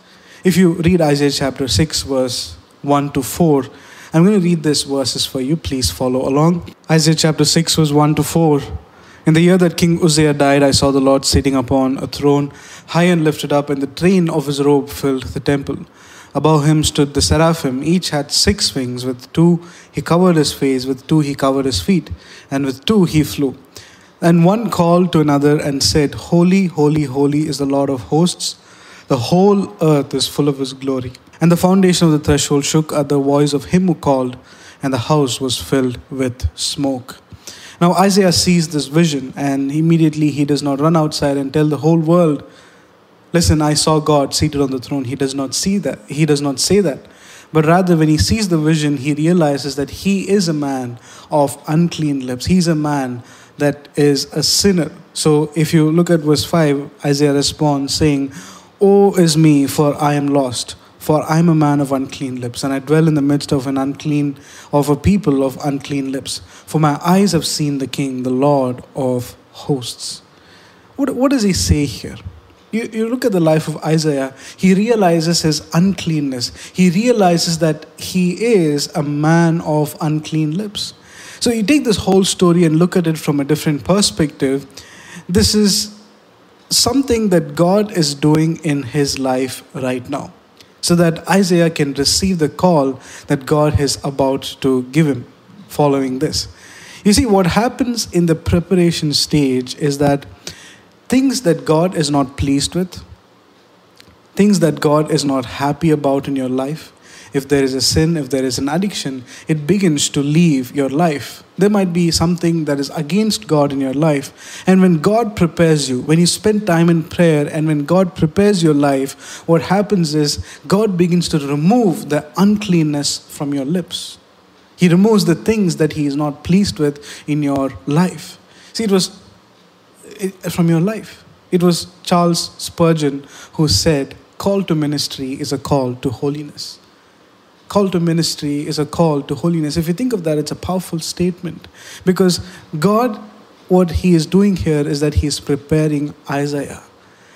If 0.44 0.56
you 0.56 0.74
read 0.74 1.00
Isaiah 1.00 1.30
chapter 1.30 1.68
6, 1.68 2.02
verse 2.02 2.56
1 2.82 3.12
to 3.12 3.22
4, 3.22 3.64
I'm 4.12 4.24
going 4.24 4.40
to 4.40 4.44
read 4.44 4.62
these 4.62 4.84
verses 4.84 5.26
for 5.26 5.40
you. 5.40 5.56
Please 5.56 5.90
follow 5.90 6.28
along. 6.28 6.74
Isaiah 6.90 7.14
chapter 7.14 7.44
6, 7.44 7.74
verse 7.74 7.92
1 7.92 8.14
to 8.16 8.22
4. 8.22 8.60
In 9.26 9.34
the 9.34 9.40
year 9.40 9.58
that 9.58 9.76
King 9.76 10.02
Uzziah 10.02 10.32
died, 10.32 10.62
I 10.62 10.70
saw 10.70 10.92
the 10.92 11.00
Lord 11.00 11.24
sitting 11.24 11.56
upon 11.56 11.98
a 11.98 12.06
throne, 12.06 12.52
high 12.88 13.04
and 13.04 13.24
lifted 13.24 13.52
up, 13.52 13.68
and 13.68 13.82
the 13.82 13.88
train 13.88 14.30
of 14.30 14.46
his 14.46 14.62
robe 14.62 14.88
filled 14.88 15.24
the 15.24 15.40
temple. 15.40 15.78
Above 16.32 16.64
him 16.64 16.84
stood 16.84 17.14
the 17.14 17.22
seraphim. 17.22 17.82
Each 17.82 18.10
had 18.10 18.30
six 18.30 18.74
wings. 18.74 19.04
With 19.04 19.32
two 19.32 19.64
he 19.90 20.00
covered 20.00 20.36
his 20.36 20.52
face, 20.52 20.86
with 20.86 21.06
two 21.06 21.20
he 21.20 21.34
covered 21.34 21.64
his 21.64 21.80
feet, 21.80 22.10
and 22.50 22.64
with 22.64 22.84
two 22.84 23.04
he 23.04 23.24
flew. 23.24 23.56
And 24.20 24.44
one 24.44 24.70
called 24.70 25.12
to 25.12 25.20
another 25.20 25.60
and 25.60 25.82
said, 25.82 26.14
Holy, 26.14 26.66
holy, 26.66 27.04
holy 27.04 27.46
is 27.46 27.58
the 27.58 27.66
Lord 27.66 27.90
of 27.90 28.02
hosts. 28.02 28.56
The 29.08 29.18
whole 29.18 29.76
earth 29.82 30.14
is 30.14 30.26
full 30.26 30.48
of 30.48 30.58
his 30.58 30.72
glory. 30.72 31.12
And 31.40 31.52
the 31.52 31.56
foundation 31.56 32.06
of 32.06 32.12
the 32.12 32.18
threshold 32.18 32.64
shook 32.64 32.92
at 32.92 33.08
the 33.08 33.18
voice 33.18 33.52
of 33.52 33.66
him 33.66 33.86
who 33.86 33.94
called, 33.94 34.38
and 34.82 34.92
the 34.92 34.98
house 34.98 35.40
was 35.40 35.58
filled 35.60 35.98
with 36.10 36.48
smoke. 36.58 37.18
Now 37.78 37.92
Isaiah 37.92 38.32
sees 38.32 38.68
this 38.68 38.86
vision, 38.86 39.34
and 39.36 39.70
immediately 39.70 40.30
he 40.30 40.46
does 40.46 40.62
not 40.62 40.80
run 40.80 40.96
outside 40.96 41.36
and 41.36 41.52
tell 41.52 41.66
the 41.66 41.78
whole 41.78 41.98
world, 41.98 42.42
Listen, 43.32 43.60
I 43.60 43.74
saw 43.74 44.00
God 44.00 44.34
seated 44.34 44.62
on 44.62 44.70
the 44.70 44.78
throne. 44.78 45.04
He 45.04 45.14
does 45.14 45.34
not 45.34 45.54
see 45.54 45.76
that. 45.78 45.98
He 46.08 46.24
does 46.24 46.40
not 46.40 46.58
say 46.58 46.80
that. 46.80 47.00
But 47.52 47.66
rather, 47.66 47.96
when 47.96 48.08
he 48.08 48.16
sees 48.16 48.48
the 48.48 48.56
vision, 48.56 48.96
he 48.96 49.12
realizes 49.12 49.76
that 49.76 49.90
he 49.90 50.28
is 50.28 50.48
a 50.48 50.54
man 50.54 50.98
of 51.30 51.62
unclean 51.68 52.26
lips. 52.26 52.46
He's 52.46 52.66
a 52.66 52.74
man 52.74 53.22
that 53.58 53.88
is 53.96 54.26
a 54.32 54.42
sinner. 54.42 54.90
So 55.12 55.50
if 55.54 55.72
you 55.72 55.90
look 55.90 56.10
at 56.10 56.20
verse 56.20 56.44
5, 56.44 57.04
Isaiah 57.04 57.32
responds 57.32 57.94
saying, 57.94 58.32
Woe 58.78 59.14
is 59.14 59.36
me, 59.36 59.66
for 59.66 60.00
I 60.02 60.14
am 60.14 60.28
lost. 60.28 60.76
For 60.98 61.22
I 61.22 61.38
am 61.38 61.48
a 61.48 61.54
man 61.54 61.80
of 61.80 61.92
unclean 61.92 62.40
lips, 62.40 62.64
and 62.64 62.72
I 62.72 62.80
dwell 62.80 63.06
in 63.06 63.14
the 63.14 63.22
midst 63.22 63.52
of 63.52 63.68
an 63.68 63.78
unclean, 63.78 64.38
of 64.72 64.88
a 64.88 64.96
people 64.96 65.44
of 65.44 65.56
unclean 65.64 66.10
lips. 66.10 66.40
For 66.66 66.80
my 66.80 66.98
eyes 67.00 67.30
have 67.30 67.46
seen 67.46 67.78
the 67.78 67.86
King, 67.86 68.24
the 68.24 68.30
Lord 68.30 68.82
of 68.96 69.36
hosts. 69.52 70.22
What, 70.96 71.10
what 71.10 71.30
does 71.30 71.44
he 71.44 71.52
say 71.52 71.84
here? 71.84 72.16
You, 72.72 72.88
you 72.92 73.08
look 73.08 73.24
at 73.24 73.32
the 73.32 73.40
life 73.40 73.68
of 73.68 73.76
Isaiah, 73.84 74.34
he 74.56 74.74
realizes 74.74 75.42
his 75.42 75.70
uncleanness. 75.72 76.52
He 76.74 76.90
realizes 76.90 77.58
that 77.60 77.86
he 77.96 78.32
is 78.44 78.88
a 78.88 79.02
man 79.02 79.60
of 79.60 79.96
unclean 80.00 80.56
lips. 80.56 80.92
So 81.40 81.50
you 81.50 81.62
take 81.62 81.84
this 81.84 81.98
whole 81.98 82.24
story 82.24 82.64
and 82.64 82.76
look 82.76 82.96
at 82.96 83.06
it 83.06 83.18
from 83.18 83.40
a 83.40 83.44
different 83.44 83.84
perspective. 83.84 84.66
This 85.28 85.54
is 85.54 86.00
something 86.70 87.28
that 87.30 87.54
God 87.54 87.92
is 87.92 88.14
doing 88.14 88.56
in 88.64 88.82
his 88.82 89.18
life 89.18 89.62
right 89.74 90.08
now. 90.08 90.32
So 90.80 90.94
that 90.96 91.28
Isaiah 91.28 91.70
can 91.70 91.94
receive 91.94 92.38
the 92.38 92.48
call 92.48 93.00
that 93.26 93.44
God 93.44 93.80
is 93.80 93.98
about 94.04 94.56
to 94.60 94.84
give 94.84 95.06
him 95.06 95.26
following 95.68 96.20
this. 96.20 96.48
You 97.04 97.12
see, 97.12 97.26
what 97.26 97.46
happens 97.46 98.10
in 98.12 98.26
the 98.26 98.34
preparation 98.34 99.12
stage 99.12 99.76
is 99.76 99.98
that 99.98 100.26
things 101.08 101.42
that 101.42 101.64
God 101.64 101.94
is 101.94 102.10
not 102.10 102.36
pleased 102.36 102.74
with, 102.74 103.02
things 104.34 104.60
that 104.60 104.80
God 104.80 105.10
is 105.10 105.24
not 105.24 105.44
happy 105.44 105.90
about 105.90 106.28
in 106.28 106.36
your 106.36 106.48
life, 106.48 106.92
if 107.36 107.48
there 107.48 107.62
is 107.62 107.74
a 107.74 107.80
sin, 107.80 108.16
if 108.16 108.30
there 108.30 108.44
is 108.44 108.58
an 108.58 108.68
addiction, 108.68 109.24
it 109.46 109.66
begins 109.66 110.08
to 110.10 110.22
leave 110.22 110.74
your 110.74 110.88
life. 110.88 111.44
There 111.58 111.70
might 111.70 111.92
be 111.92 112.10
something 112.10 112.64
that 112.64 112.80
is 112.80 112.90
against 112.90 113.46
God 113.46 113.72
in 113.72 113.80
your 113.80 113.94
life. 113.94 114.64
And 114.66 114.80
when 114.80 115.00
God 115.00 115.36
prepares 115.36 115.88
you, 115.88 116.00
when 116.02 116.18
you 116.18 116.26
spend 116.26 116.66
time 116.66 116.88
in 116.88 117.02
prayer, 117.04 117.48
and 117.50 117.66
when 117.66 117.84
God 117.84 118.14
prepares 118.14 118.62
your 118.62 118.74
life, 118.74 119.46
what 119.46 119.62
happens 119.62 120.14
is 120.14 120.44
God 120.66 120.96
begins 120.96 121.28
to 121.30 121.38
remove 121.38 122.08
the 122.08 122.26
uncleanness 122.36 123.18
from 123.18 123.54
your 123.54 123.64
lips. 123.64 124.18
He 124.76 124.88
removes 124.88 125.24
the 125.24 125.34
things 125.34 125.76
that 125.76 125.94
He 125.94 126.06
is 126.06 126.16
not 126.16 126.44
pleased 126.44 126.78
with 126.78 127.28
in 127.28 127.42
your 127.42 127.70
life. 127.86 128.38
See, 128.72 128.84
it 128.84 128.90
was 128.90 129.18
from 130.50 130.68
your 130.68 130.80
life. 130.80 131.24
It 131.50 131.62
was 131.62 131.86
Charles 132.02 132.50
Spurgeon 132.58 133.26
who 133.54 133.68
said, 133.68 134.14
Call 134.38 134.62
to 134.64 134.74
ministry 134.74 135.32
is 135.32 135.52
a 135.52 135.58
call 135.58 135.94
to 135.96 136.10
holiness. 136.10 136.78
Call 137.68 137.90
to 137.90 138.00
ministry 138.00 138.66
is 138.66 138.78
a 138.78 138.86
call 138.86 139.22
to 139.22 139.34
holiness. 139.34 139.76
If 139.76 139.88
you 139.88 139.94
think 139.94 140.12
of 140.12 140.24
that, 140.24 140.38
it's 140.38 140.50
a 140.50 140.56
powerful 140.56 140.98
statement 140.98 141.68
because 142.04 142.40
God, 142.78 143.16
what 143.68 143.90
He 143.90 144.14
is 144.14 144.26
doing 144.26 144.56
here 144.56 144.86
is 144.86 145.00
that 145.00 145.14
He 145.14 145.26
is 145.26 145.40
preparing 145.40 146.14
Isaiah. 146.30 146.82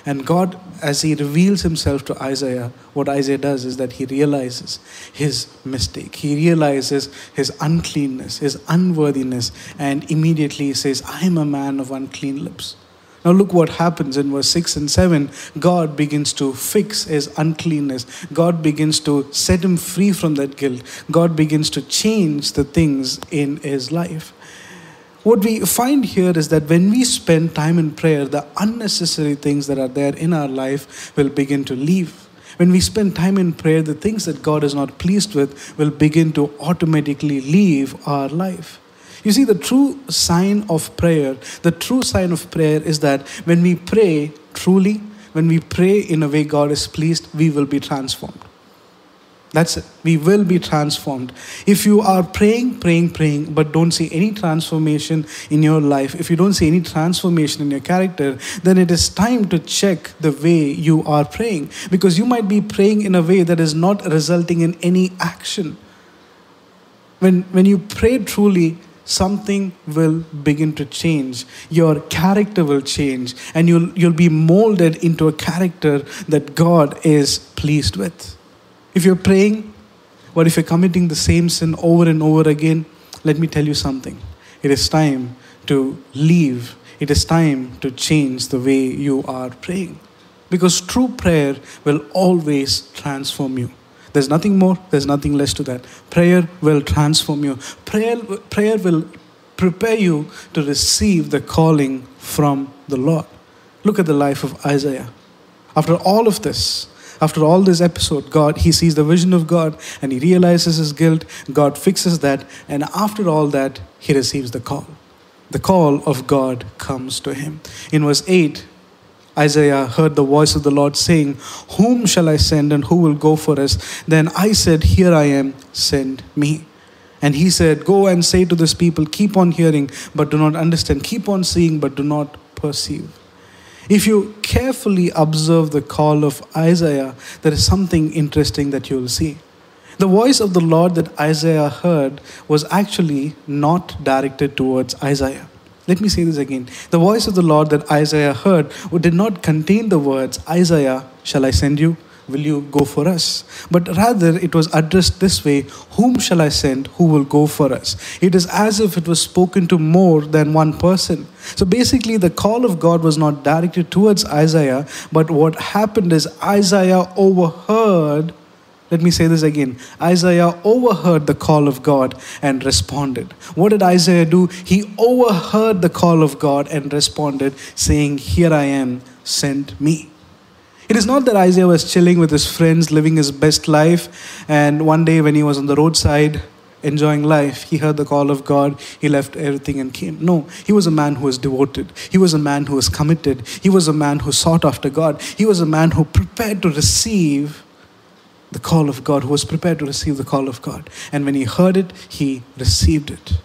And 0.06 0.24
God, 0.24 0.58
as 0.82 1.02
He 1.02 1.14
reveals 1.14 1.62
Himself 1.62 2.04
to 2.06 2.22
Isaiah, 2.22 2.72
what 2.92 3.08
Isaiah 3.08 3.38
does 3.38 3.64
is 3.64 3.76
that 3.76 3.92
he 3.92 4.04
realizes 4.04 4.80
his 5.12 5.48
mistake. 5.64 6.16
He 6.16 6.34
realizes 6.34 7.08
his 7.34 7.52
uncleanness, 7.60 8.38
his 8.38 8.60
unworthiness, 8.68 9.52
and 9.78 10.10
immediately 10.10 10.66
he 10.66 10.74
says, 10.74 11.02
I 11.06 11.24
am 11.24 11.38
a 11.38 11.44
man 11.44 11.78
of 11.78 11.90
unclean 11.92 12.42
lips. 12.42 12.76
Now, 13.24 13.32
look 13.32 13.52
what 13.52 13.68
happens 13.68 14.16
in 14.16 14.32
verse 14.32 14.48
6 14.48 14.76
and 14.76 14.90
7. 14.90 15.30
God 15.58 15.94
begins 15.94 16.32
to 16.34 16.54
fix 16.54 17.04
his 17.04 17.30
uncleanness. 17.36 18.06
God 18.32 18.62
begins 18.62 18.98
to 19.00 19.30
set 19.30 19.62
him 19.62 19.76
free 19.76 20.12
from 20.12 20.36
that 20.36 20.56
guilt. 20.56 20.82
God 21.10 21.36
begins 21.36 21.68
to 21.70 21.82
change 21.82 22.52
the 22.52 22.64
things 22.64 23.20
in 23.30 23.58
his 23.58 23.92
life. 23.92 24.32
What 25.22 25.44
we 25.44 25.60
find 25.60 26.02
here 26.06 26.32
is 26.34 26.48
that 26.48 26.66
when 26.70 26.90
we 26.90 27.04
spend 27.04 27.54
time 27.54 27.78
in 27.78 27.90
prayer, 27.90 28.24
the 28.24 28.46
unnecessary 28.56 29.34
things 29.34 29.66
that 29.66 29.78
are 29.78 29.88
there 29.88 30.16
in 30.16 30.32
our 30.32 30.48
life 30.48 31.14
will 31.14 31.28
begin 31.28 31.62
to 31.66 31.76
leave. 31.76 32.26
When 32.56 32.72
we 32.72 32.80
spend 32.80 33.16
time 33.16 33.36
in 33.36 33.52
prayer, 33.52 33.82
the 33.82 33.94
things 33.94 34.24
that 34.24 34.42
God 34.42 34.64
is 34.64 34.74
not 34.74 34.98
pleased 34.98 35.34
with 35.34 35.76
will 35.76 35.90
begin 35.90 36.32
to 36.34 36.54
automatically 36.58 37.42
leave 37.42 38.08
our 38.08 38.30
life. 38.30 38.80
You 39.22 39.32
see, 39.32 39.44
the 39.44 39.54
true 39.54 40.00
sign 40.08 40.64
of 40.68 40.96
prayer, 40.96 41.36
the 41.62 41.70
true 41.70 42.02
sign 42.02 42.32
of 42.32 42.50
prayer 42.50 42.80
is 42.80 43.00
that 43.00 43.28
when 43.44 43.62
we 43.62 43.74
pray 43.74 44.32
truly, 44.54 45.02
when 45.32 45.46
we 45.46 45.60
pray 45.60 46.00
in 46.00 46.22
a 46.22 46.28
way 46.28 46.44
God 46.44 46.70
is 46.70 46.86
pleased, 46.86 47.28
we 47.34 47.50
will 47.50 47.66
be 47.66 47.80
transformed. 47.80 48.44
That's 49.52 49.76
it. 49.76 49.84
We 50.04 50.16
will 50.16 50.44
be 50.44 50.60
transformed. 50.60 51.32
If 51.66 51.84
you 51.84 52.00
are 52.00 52.22
praying, 52.22 52.78
praying, 52.78 53.10
praying, 53.10 53.52
but 53.52 53.72
don't 53.72 53.90
see 53.90 54.08
any 54.12 54.30
transformation 54.30 55.26
in 55.50 55.62
your 55.64 55.80
life, 55.80 56.14
if 56.14 56.30
you 56.30 56.36
don't 56.36 56.52
see 56.52 56.68
any 56.68 56.80
transformation 56.80 57.62
in 57.62 57.70
your 57.70 57.80
character, 57.80 58.38
then 58.62 58.78
it 58.78 58.92
is 58.92 59.08
time 59.08 59.48
to 59.48 59.58
check 59.58 60.12
the 60.20 60.30
way 60.30 60.70
you 60.70 61.02
are 61.02 61.24
praying. 61.24 61.70
Because 61.90 62.16
you 62.16 62.26
might 62.26 62.46
be 62.46 62.60
praying 62.60 63.02
in 63.02 63.16
a 63.16 63.22
way 63.22 63.42
that 63.42 63.58
is 63.58 63.74
not 63.74 64.04
resulting 64.06 64.60
in 64.60 64.78
any 64.82 65.12
action. 65.18 65.76
When, 67.18 67.42
when 67.50 67.66
you 67.66 67.78
pray 67.78 68.18
truly, 68.18 68.78
something 69.10 69.72
will 69.86 70.20
begin 70.20 70.72
to 70.74 70.84
change. 70.84 71.44
Your 71.68 72.00
character 72.00 72.64
will 72.64 72.80
change, 72.80 73.34
and 73.54 73.68
you'll, 73.68 73.90
you'll 73.98 74.12
be 74.12 74.28
molded 74.28 74.96
into 75.04 75.28
a 75.28 75.32
character 75.32 75.98
that 76.28 76.54
God 76.54 77.04
is 77.04 77.38
pleased 77.38 77.96
with. 77.96 78.36
If 78.94 79.04
you're 79.04 79.16
praying, 79.16 79.72
or 80.34 80.46
if 80.46 80.56
you're 80.56 80.64
committing 80.64 81.08
the 81.08 81.16
same 81.16 81.48
sin 81.48 81.74
over 81.82 82.08
and 82.08 82.22
over 82.22 82.48
again, 82.48 82.86
let 83.24 83.38
me 83.38 83.46
tell 83.46 83.66
you 83.66 83.74
something. 83.74 84.18
It 84.62 84.70
is 84.70 84.88
time 84.88 85.36
to 85.66 86.02
leave. 86.14 86.76
It 87.00 87.10
is 87.10 87.24
time 87.24 87.78
to 87.80 87.90
change 87.90 88.48
the 88.48 88.60
way 88.60 88.84
you 88.84 89.24
are 89.24 89.50
praying. 89.50 89.98
Because 90.50 90.80
true 90.80 91.08
prayer 91.08 91.56
will 91.84 92.04
always 92.12 92.88
transform 92.92 93.58
you. 93.58 93.70
There's 94.12 94.28
nothing 94.28 94.58
more, 94.58 94.78
there's 94.90 95.06
nothing 95.06 95.34
less 95.34 95.52
to 95.54 95.62
that. 95.64 95.84
Prayer 96.10 96.48
will 96.60 96.82
transform 96.82 97.44
you. 97.44 97.58
Prayer, 97.84 98.16
prayer 98.50 98.78
will 98.78 99.04
prepare 99.56 99.96
you 99.96 100.30
to 100.54 100.62
receive 100.62 101.30
the 101.30 101.40
calling 101.40 102.02
from 102.18 102.72
the 102.88 102.96
Lord. 102.96 103.26
Look 103.84 103.98
at 103.98 104.06
the 104.06 104.14
life 104.14 104.44
of 104.44 104.64
Isaiah. 104.66 105.10
After 105.76 105.94
all 105.96 106.26
of 106.26 106.42
this, 106.42 106.88
after 107.20 107.44
all 107.44 107.60
this 107.60 107.80
episode, 107.80 108.30
God, 108.30 108.58
he 108.58 108.72
sees 108.72 108.94
the 108.94 109.04
vision 109.04 109.32
of 109.32 109.46
God 109.46 109.78
and 110.00 110.10
he 110.10 110.18
realizes 110.18 110.76
his 110.76 110.92
guilt. 110.92 111.24
God 111.52 111.76
fixes 111.76 112.20
that. 112.20 112.44
And 112.68 112.84
after 112.94 113.28
all 113.28 113.46
that, 113.48 113.80
he 113.98 114.14
receives 114.14 114.50
the 114.50 114.60
call. 114.60 114.86
The 115.50 115.58
call 115.58 116.02
of 116.04 116.26
God 116.26 116.64
comes 116.78 117.20
to 117.20 117.34
him. 117.34 117.60
In 117.92 118.04
verse 118.04 118.22
8, 118.26 118.64
Isaiah 119.40 119.86
heard 119.86 120.16
the 120.16 120.22
voice 120.22 120.54
of 120.54 120.62
the 120.62 120.70
Lord 120.70 120.96
saying, 120.96 121.38
Whom 121.76 122.04
shall 122.04 122.28
I 122.28 122.36
send 122.36 122.72
and 122.72 122.84
who 122.84 122.96
will 122.96 123.14
go 123.14 123.36
for 123.36 123.58
us? 123.58 124.02
Then 124.06 124.28
I 124.36 124.52
said, 124.52 124.84
Here 124.84 125.14
I 125.14 125.24
am, 125.24 125.54
send 125.72 126.22
me. 126.36 126.66
And 127.22 127.34
he 127.34 127.50
said, 127.50 127.84
Go 127.84 128.06
and 128.06 128.24
say 128.24 128.44
to 128.44 128.54
this 128.54 128.74
people, 128.74 129.06
Keep 129.06 129.36
on 129.36 129.52
hearing, 129.52 129.90
but 130.14 130.30
do 130.30 130.38
not 130.38 130.56
understand. 130.56 131.04
Keep 131.04 131.28
on 131.28 131.44
seeing, 131.44 131.80
but 131.80 131.94
do 131.94 132.02
not 132.02 132.36
perceive. 132.54 133.10
If 133.88 134.06
you 134.06 134.34
carefully 134.42 135.10
observe 135.16 135.72
the 135.72 135.82
call 135.82 136.24
of 136.24 136.42
Isaiah, 136.56 137.14
there 137.42 137.52
is 137.52 137.64
something 137.64 138.12
interesting 138.12 138.70
that 138.70 138.88
you 138.90 138.98
will 139.00 139.08
see. 139.08 139.38
The 139.98 140.06
voice 140.06 140.40
of 140.40 140.54
the 140.54 140.60
Lord 140.60 140.94
that 140.94 141.18
Isaiah 141.18 141.68
heard 141.68 142.20
was 142.48 142.64
actually 142.70 143.34
not 143.46 144.02
directed 144.02 144.56
towards 144.56 144.94
Isaiah. 145.02 145.49
Let 145.90 146.00
me 146.00 146.08
say 146.08 146.22
this 146.22 146.36
again. 146.36 146.68
The 146.90 146.98
voice 146.98 147.26
of 147.26 147.34
the 147.34 147.42
Lord 147.42 147.70
that 147.70 147.90
Isaiah 147.90 148.32
heard 148.32 148.70
did 149.00 149.12
not 149.12 149.42
contain 149.42 149.88
the 149.88 149.98
words, 149.98 150.38
Isaiah, 150.48 151.04
shall 151.24 151.44
I 151.44 151.50
send 151.50 151.80
you? 151.80 151.96
Will 152.28 152.46
you 152.48 152.60
go 152.70 152.84
for 152.84 153.08
us? 153.08 153.42
But 153.72 153.88
rather, 153.96 154.38
it 154.38 154.54
was 154.54 154.72
addressed 154.72 155.18
this 155.18 155.44
way 155.44 155.62
Whom 155.96 156.20
shall 156.20 156.40
I 156.40 156.48
send? 156.50 156.86
Who 156.98 157.06
will 157.06 157.24
go 157.24 157.48
for 157.48 157.72
us? 157.72 157.96
It 158.22 158.36
is 158.36 158.46
as 158.46 158.78
if 158.78 158.96
it 158.96 159.08
was 159.08 159.20
spoken 159.20 159.66
to 159.66 159.78
more 159.78 160.20
than 160.20 160.52
one 160.52 160.78
person. 160.78 161.26
So 161.56 161.66
basically, 161.66 162.16
the 162.18 162.30
call 162.30 162.64
of 162.64 162.78
God 162.78 163.02
was 163.02 163.18
not 163.18 163.42
directed 163.42 163.90
towards 163.90 164.24
Isaiah, 164.24 164.86
but 165.10 165.28
what 165.28 165.56
happened 165.56 166.12
is 166.12 166.28
Isaiah 166.40 167.12
overheard 167.16 168.32
let 168.90 169.00
me 169.00 169.10
say 169.10 169.26
this 169.28 169.42
again. 169.42 169.78
Isaiah 170.00 170.58
overheard 170.64 171.26
the 171.26 171.34
call 171.34 171.68
of 171.68 171.82
God 171.82 172.20
and 172.42 172.64
responded. 172.64 173.32
What 173.54 173.68
did 173.68 173.82
Isaiah 173.82 174.24
do? 174.24 174.46
He 174.46 174.92
overheard 174.98 175.80
the 175.80 175.88
call 175.88 176.22
of 176.22 176.38
God 176.38 176.66
and 176.68 176.92
responded, 176.92 177.54
saying, 177.74 178.18
Here 178.18 178.52
I 178.52 178.64
am, 178.64 179.02
send 179.22 179.80
me. 179.80 180.10
It 180.88 180.96
is 180.96 181.06
not 181.06 181.24
that 181.26 181.36
Isaiah 181.36 181.68
was 181.68 181.92
chilling 181.92 182.18
with 182.18 182.32
his 182.32 182.50
friends, 182.50 182.90
living 182.90 183.16
his 183.16 183.30
best 183.30 183.68
life, 183.68 184.44
and 184.48 184.84
one 184.84 185.04
day 185.04 185.20
when 185.20 185.36
he 185.36 185.44
was 185.44 185.56
on 185.56 185.66
the 185.66 185.76
roadside, 185.76 186.42
enjoying 186.82 187.22
life, 187.22 187.62
he 187.64 187.76
heard 187.76 187.96
the 187.96 188.04
call 188.04 188.28
of 188.28 188.44
God, 188.44 188.80
he 189.00 189.08
left 189.08 189.36
everything 189.36 189.78
and 189.78 189.94
came. 189.94 190.18
No, 190.20 190.48
he 190.66 190.72
was 190.72 190.88
a 190.88 190.90
man 190.90 191.16
who 191.16 191.26
was 191.26 191.38
devoted. 191.38 191.92
He 192.10 192.18
was 192.18 192.34
a 192.34 192.38
man 192.38 192.66
who 192.66 192.74
was 192.74 192.88
committed. 192.88 193.46
He 193.62 193.68
was 193.68 193.86
a 193.86 193.92
man 193.92 194.20
who 194.20 194.32
sought 194.32 194.64
after 194.64 194.90
God. 194.90 195.22
He 195.22 195.46
was 195.46 195.60
a 195.60 195.66
man 195.66 195.92
who 195.92 196.04
prepared 196.06 196.62
to 196.62 196.70
receive 196.70 197.62
the 198.52 198.58
call 198.58 198.88
of 198.88 199.04
God, 199.04 199.22
who 199.22 199.28
was 199.28 199.44
prepared 199.44 199.78
to 199.78 199.86
receive 199.86 200.16
the 200.16 200.24
call 200.24 200.48
of 200.48 200.60
God. 200.62 200.90
And 201.12 201.24
when 201.24 201.34
he 201.34 201.44
heard 201.44 201.76
it, 201.76 201.92
he 202.08 202.42
received 202.58 203.10
it. 203.10 203.38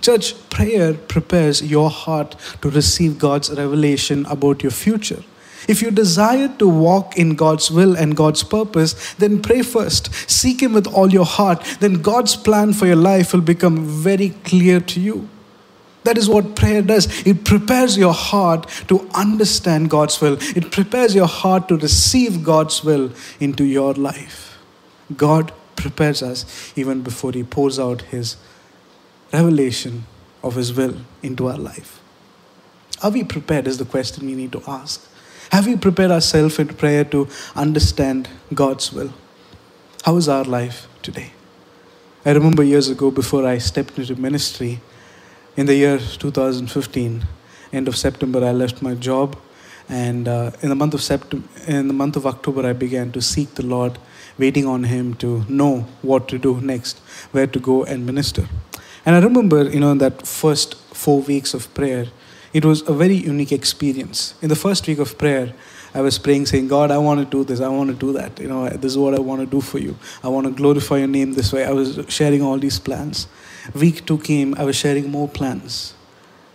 Church, 0.00 0.34
prayer 0.50 0.94
prepares 0.94 1.62
your 1.62 1.88
heart 1.88 2.36
to 2.60 2.70
receive 2.70 3.18
God's 3.18 3.50
revelation 3.50 4.26
about 4.26 4.62
your 4.62 4.72
future. 4.72 5.22
If 5.68 5.80
you 5.80 5.92
desire 5.92 6.48
to 6.58 6.68
walk 6.68 7.16
in 7.16 7.36
God's 7.36 7.70
will 7.70 7.96
and 7.96 8.16
God's 8.16 8.42
purpose, 8.42 9.14
then 9.14 9.40
pray 9.40 9.62
first. 9.62 10.12
Seek 10.28 10.60
Him 10.60 10.72
with 10.72 10.88
all 10.88 11.12
your 11.12 11.24
heart. 11.24 11.62
Then 11.78 12.02
God's 12.02 12.34
plan 12.34 12.72
for 12.72 12.86
your 12.86 12.96
life 12.96 13.32
will 13.32 13.42
become 13.42 13.84
very 13.86 14.30
clear 14.44 14.80
to 14.80 15.00
you. 15.00 15.28
That 16.04 16.18
is 16.18 16.28
what 16.28 16.56
prayer 16.56 16.82
does. 16.82 17.26
It 17.26 17.44
prepares 17.44 17.96
your 17.96 18.12
heart 18.12 18.68
to 18.88 19.08
understand 19.14 19.90
God's 19.90 20.20
will, 20.20 20.38
it 20.56 20.70
prepares 20.70 21.14
your 21.14 21.26
heart 21.26 21.68
to 21.68 21.76
receive 21.76 22.42
God's 22.42 22.82
will 22.82 23.12
into 23.40 23.64
your 23.64 23.94
life. 23.94 24.58
God 25.16 25.52
prepares 25.76 26.22
us 26.22 26.72
even 26.76 27.02
before 27.02 27.32
He 27.32 27.42
pours 27.42 27.78
out 27.78 28.02
His 28.02 28.36
revelation 29.32 30.04
of 30.42 30.56
His 30.56 30.74
will 30.74 30.96
into 31.22 31.48
our 31.48 31.58
life. 31.58 32.00
Are 33.02 33.10
we 33.10 33.24
prepared? 33.24 33.66
Is 33.66 33.78
the 33.78 33.84
question 33.84 34.26
we 34.26 34.34
need 34.34 34.52
to 34.52 34.62
ask. 34.66 35.08
Have 35.50 35.66
we 35.66 35.76
prepared 35.76 36.10
ourselves 36.10 36.58
in 36.58 36.68
prayer 36.68 37.04
to 37.06 37.28
understand 37.54 38.28
God's 38.54 38.92
will? 38.92 39.12
How 40.04 40.16
is 40.16 40.28
our 40.28 40.44
life 40.44 40.88
today? 41.02 41.32
I 42.24 42.30
remember 42.30 42.62
years 42.62 42.88
ago, 42.88 43.10
before 43.10 43.46
I 43.46 43.58
stepped 43.58 43.98
into 43.98 44.14
ministry, 44.14 44.80
in 45.56 45.66
the 45.66 45.74
year 45.74 45.98
2015, 45.98 47.26
end 47.72 47.88
of 47.88 47.96
September, 47.96 48.44
I 48.44 48.52
left 48.52 48.80
my 48.80 48.94
job, 48.94 49.38
and 49.88 50.26
uh, 50.26 50.50
in 50.62 50.70
the 50.70 50.74
month 50.74 50.94
of 50.94 51.02
September, 51.02 51.46
in 51.66 51.88
the 51.88 51.94
month 51.94 52.16
of 52.16 52.26
October, 52.26 52.66
I 52.66 52.72
began 52.72 53.12
to 53.12 53.20
seek 53.20 53.54
the 53.54 53.66
Lord 53.66 53.98
waiting 54.38 54.66
on 54.66 54.84
Him 54.84 55.14
to 55.16 55.44
know 55.48 55.86
what 56.00 56.28
to 56.28 56.38
do 56.38 56.60
next, 56.60 56.98
where 57.32 57.46
to 57.46 57.58
go 57.58 57.84
and 57.84 58.06
minister. 58.06 58.48
And 59.04 59.14
I 59.14 59.18
remember, 59.18 59.64
you 59.68 59.80
know, 59.80 59.94
that 59.94 60.26
first 60.26 60.74
four 60.94 61.20
weeks 61.20 61.52
of 61.52 61.72
prayer, 61.74 62.06
it 62.52 62.64
was 62.64 62.86
a 62.88 62.94
very 62.94 63.16
unique 63.16 63.52
experience. 63.52 64.34
In 64.40 64.48
the 64.48 64.56
first 64.56 64.86
week 64.86 64.98
of 64.98 65.18
prayer, 65.18 65.52
I 65.94 66.00
was 66.00 66.18
praying, 66.18 66.46
saying, 66.46 66.68
God, 66.68 66.90
I 66.90 66.98
want 66.98 67.20
to 67.20 67.26
do 67.26 67.44
this, 67.44 67.60
I 67.60 67.68
want 67.68 67.90
to 67.90 67.96
do 67.96 68.12
that. 68.14 68.38
You 68.38 68.48
know, 68.48 68.68
this 68.68 68.92
is 68.92 68.98
what 68.98 69.14
I 69.14 69.20
want 69.20 69.40
to 69.40 69.46
do 69.46 69.60
for 69.60 69.78
you. 69.78 69.96
I 70.24 70.28
want 70.28 70.46
to 70.46 70.52
glorify 70.52 70.98
your 70.98 71.08
name 71.08 71.34
this 71.34 71.52
way. 71.52 71.64
I 71.64 71.70
was 71.72 72.00
sharing 72.08 72.42
all 72.42 72.58
these 72.58 72.78
plans. 72.78 73.28
Week 73.74 74.06
two 74.06 74.18
came, 74.18 74.54
I 74.54 74.64
was 74.64 74.76
sharing 74.76 75.10
more 75.10 75.28
plans. 75.28 75.94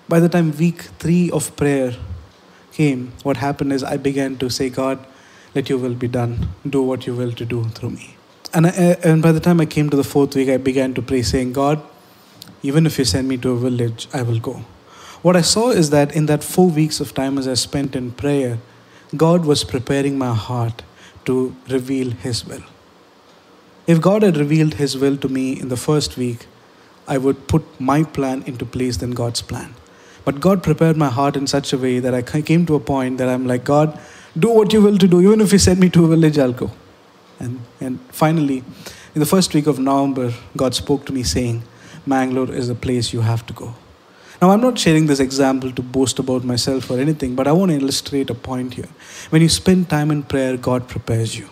By 0.09 0.19
the 0.19 0.29
time 0.29 0.57
week 0.57 0.83
three 0.99 1.29
of 1.29 1.55
prayer 1.55 1.95
came, 2.71 3.11
what 3.23 3.37
happened 3.37 3.73
is 3.73 3.83
I 3.83 3.97
began 3.97 4.37
to 4.37 4.49
say, 4.49 4.69
God, 4.69 5.05
let 5.53 5.69
your 5.69 5.77
will 5.77 5.95
be 5.95 6.07
done. 6.07 6.49
Do 6.67 6.81
what 6.81 7.05
you 7.05 7.13
will 7.15 7.31
to 7.33 7.45
do 7.45 7.65
through 7.69 7.91
me. 7.91 8.15
And, 8.53 8.67
I, 8.67 8.69
and 9.03 9.21
by 9.21 9.31
the 9.31 9.39
time 9.39 9.59
I 9.59 9.65
came 9.65 9.89
to 9.89 9.97
the 9.97 10.03
fourth 10.03 10.35
week, 10.35 10.49
I 10.49 10.57
began 10.57 10.93
to 10.95 11.01
pray, 11.01 11.21
saying, 11.21 11.53
God, 11.53 11.81
even 12.63 12.85
if 12.85 12.97
you 12.97 13.05
send 13.05 13.27
me 13.27 13.37
to 13.37 13.51
a 13.51 13.57
village, 13.57 14.07
I 14.13 14.23
will 14.23 14.39
go. 14.39 14.65
What 15.21 15.35
I 15.35 15.41
saw 15.41 15.69
is 15.69 15.89
that 15.89 16.15
in 16.15 16.27
that 16.27 16.43
four 16.43 16.69
weeks 16.69 16.99
of 16.99 17.13
time 17.13 17.37
as 17.37 17.47
I 17.47 17.55
spent 17.55 17.95
in 17.95 18.11
prayer, 18.11 18.59
God 19.15 19.45
was 19.45 19.63
preparing 19.63 20.17
my 20.17 20.33
heart 20.33 20.83
to 21.25 21.55
reveal 21.69 22.11
His 22.11 22.45
will. 22.45 22.63
If 23.85 24.01
God 24.01 24.23
had 24.23 24.35
revealed 24.37 24.73
His 24.75 24.97
will 24.97 25.17
to 25.17 25.29
me 25.29 25.59
in 25.59 25.69
the 25.69 25.77
first 25.77 26.17
week, 26.17 26.47
I 27.07 27.17
would 27.17 27.47
put 27.47 27.63
my 27.79 28.03
plan 28.03 28.43
into 28.45 28.65
place 28.65 28.97
than 28.97 29.11
God's 29.11 29.41
plan. 29.41 29.73
But 30.25 30.41
God 30.41 30.61
prepared 30.61 30.97
my 30.97 31.07
heart 31.07 31.37
in 31.37 31.47
such 31.47 31.71
a 31.71 31.77
way 31.77 31.99
that 31.99 32.13
I 32.13 32.21
came 32.21 32.65
to 32.65 32.75
a 32.75 32.81
point 32.81 33.17
that 33.19 33.29
I'm 33.29 33.47
like, 33.47 33.63
God, 33.63 33.97
do 34.37 34.49
what 34.49 34.73
you 34.73 34.81
will 34.81 34.97
to 34.97 35.07
do. 35.07 35.21
Even 35.21 35.39
if 35.39 35.53
you 35.53 35.59
send 35.59 35.79
me 35.79 35.89
to 35.91 36.03
a 36.03 36.07
village, 36.09 36.37
I'll 36.37 36.51
go. 36.51 36.71
And, 37.39 37.61
and 37.79 37.99
finally, 38.11 38.57
in 39.15 39.19
the 39.21 39.25
first 39.25 39.53
week 39.53 39.67
of 39.67 39.79
November, 39.79 40.33
God 40.57 40.75
spoke 40.75 41.05
to 41.05 41.13
me 41.13 41.23
saying, 41.23 41.63
Mangalore 42.05 42.51
is 42.51 42.67
a 42.69 42.75
place 42.75 43.13
you 43.13 43.21
have 43.21 43.45
to 43.47 43.53
go. 43.53 43.73
Now, 44.41 44.51
I'm 44.51 44.61
not 44.61 44.77
sharing 44.77 45.07
this 45.07 45.19
example 45.19 45.71
to 45.71 45.81
boast 45.81 46.19
about 46.19 46.43
myself 46.43 46.91
or 46.91 46.99
anything, 46.99 47.33
but 47.33 47.47
I 47.47 47.51
want 47.51 47.71
to 47.71 47.77
illustrate 47.77 48.29
a 48.29 48.35
point 48.35 48.75
here. 48.75 48.89
When 49.29 49.41
you 49.41 49.49
spend 49.49 49.89
time 49.89 50.11
in 50.11 50.23
prayer, 50.23 50.57
God 50.57 50.87
prepares 50.87 51.37
you. 51.37 51.49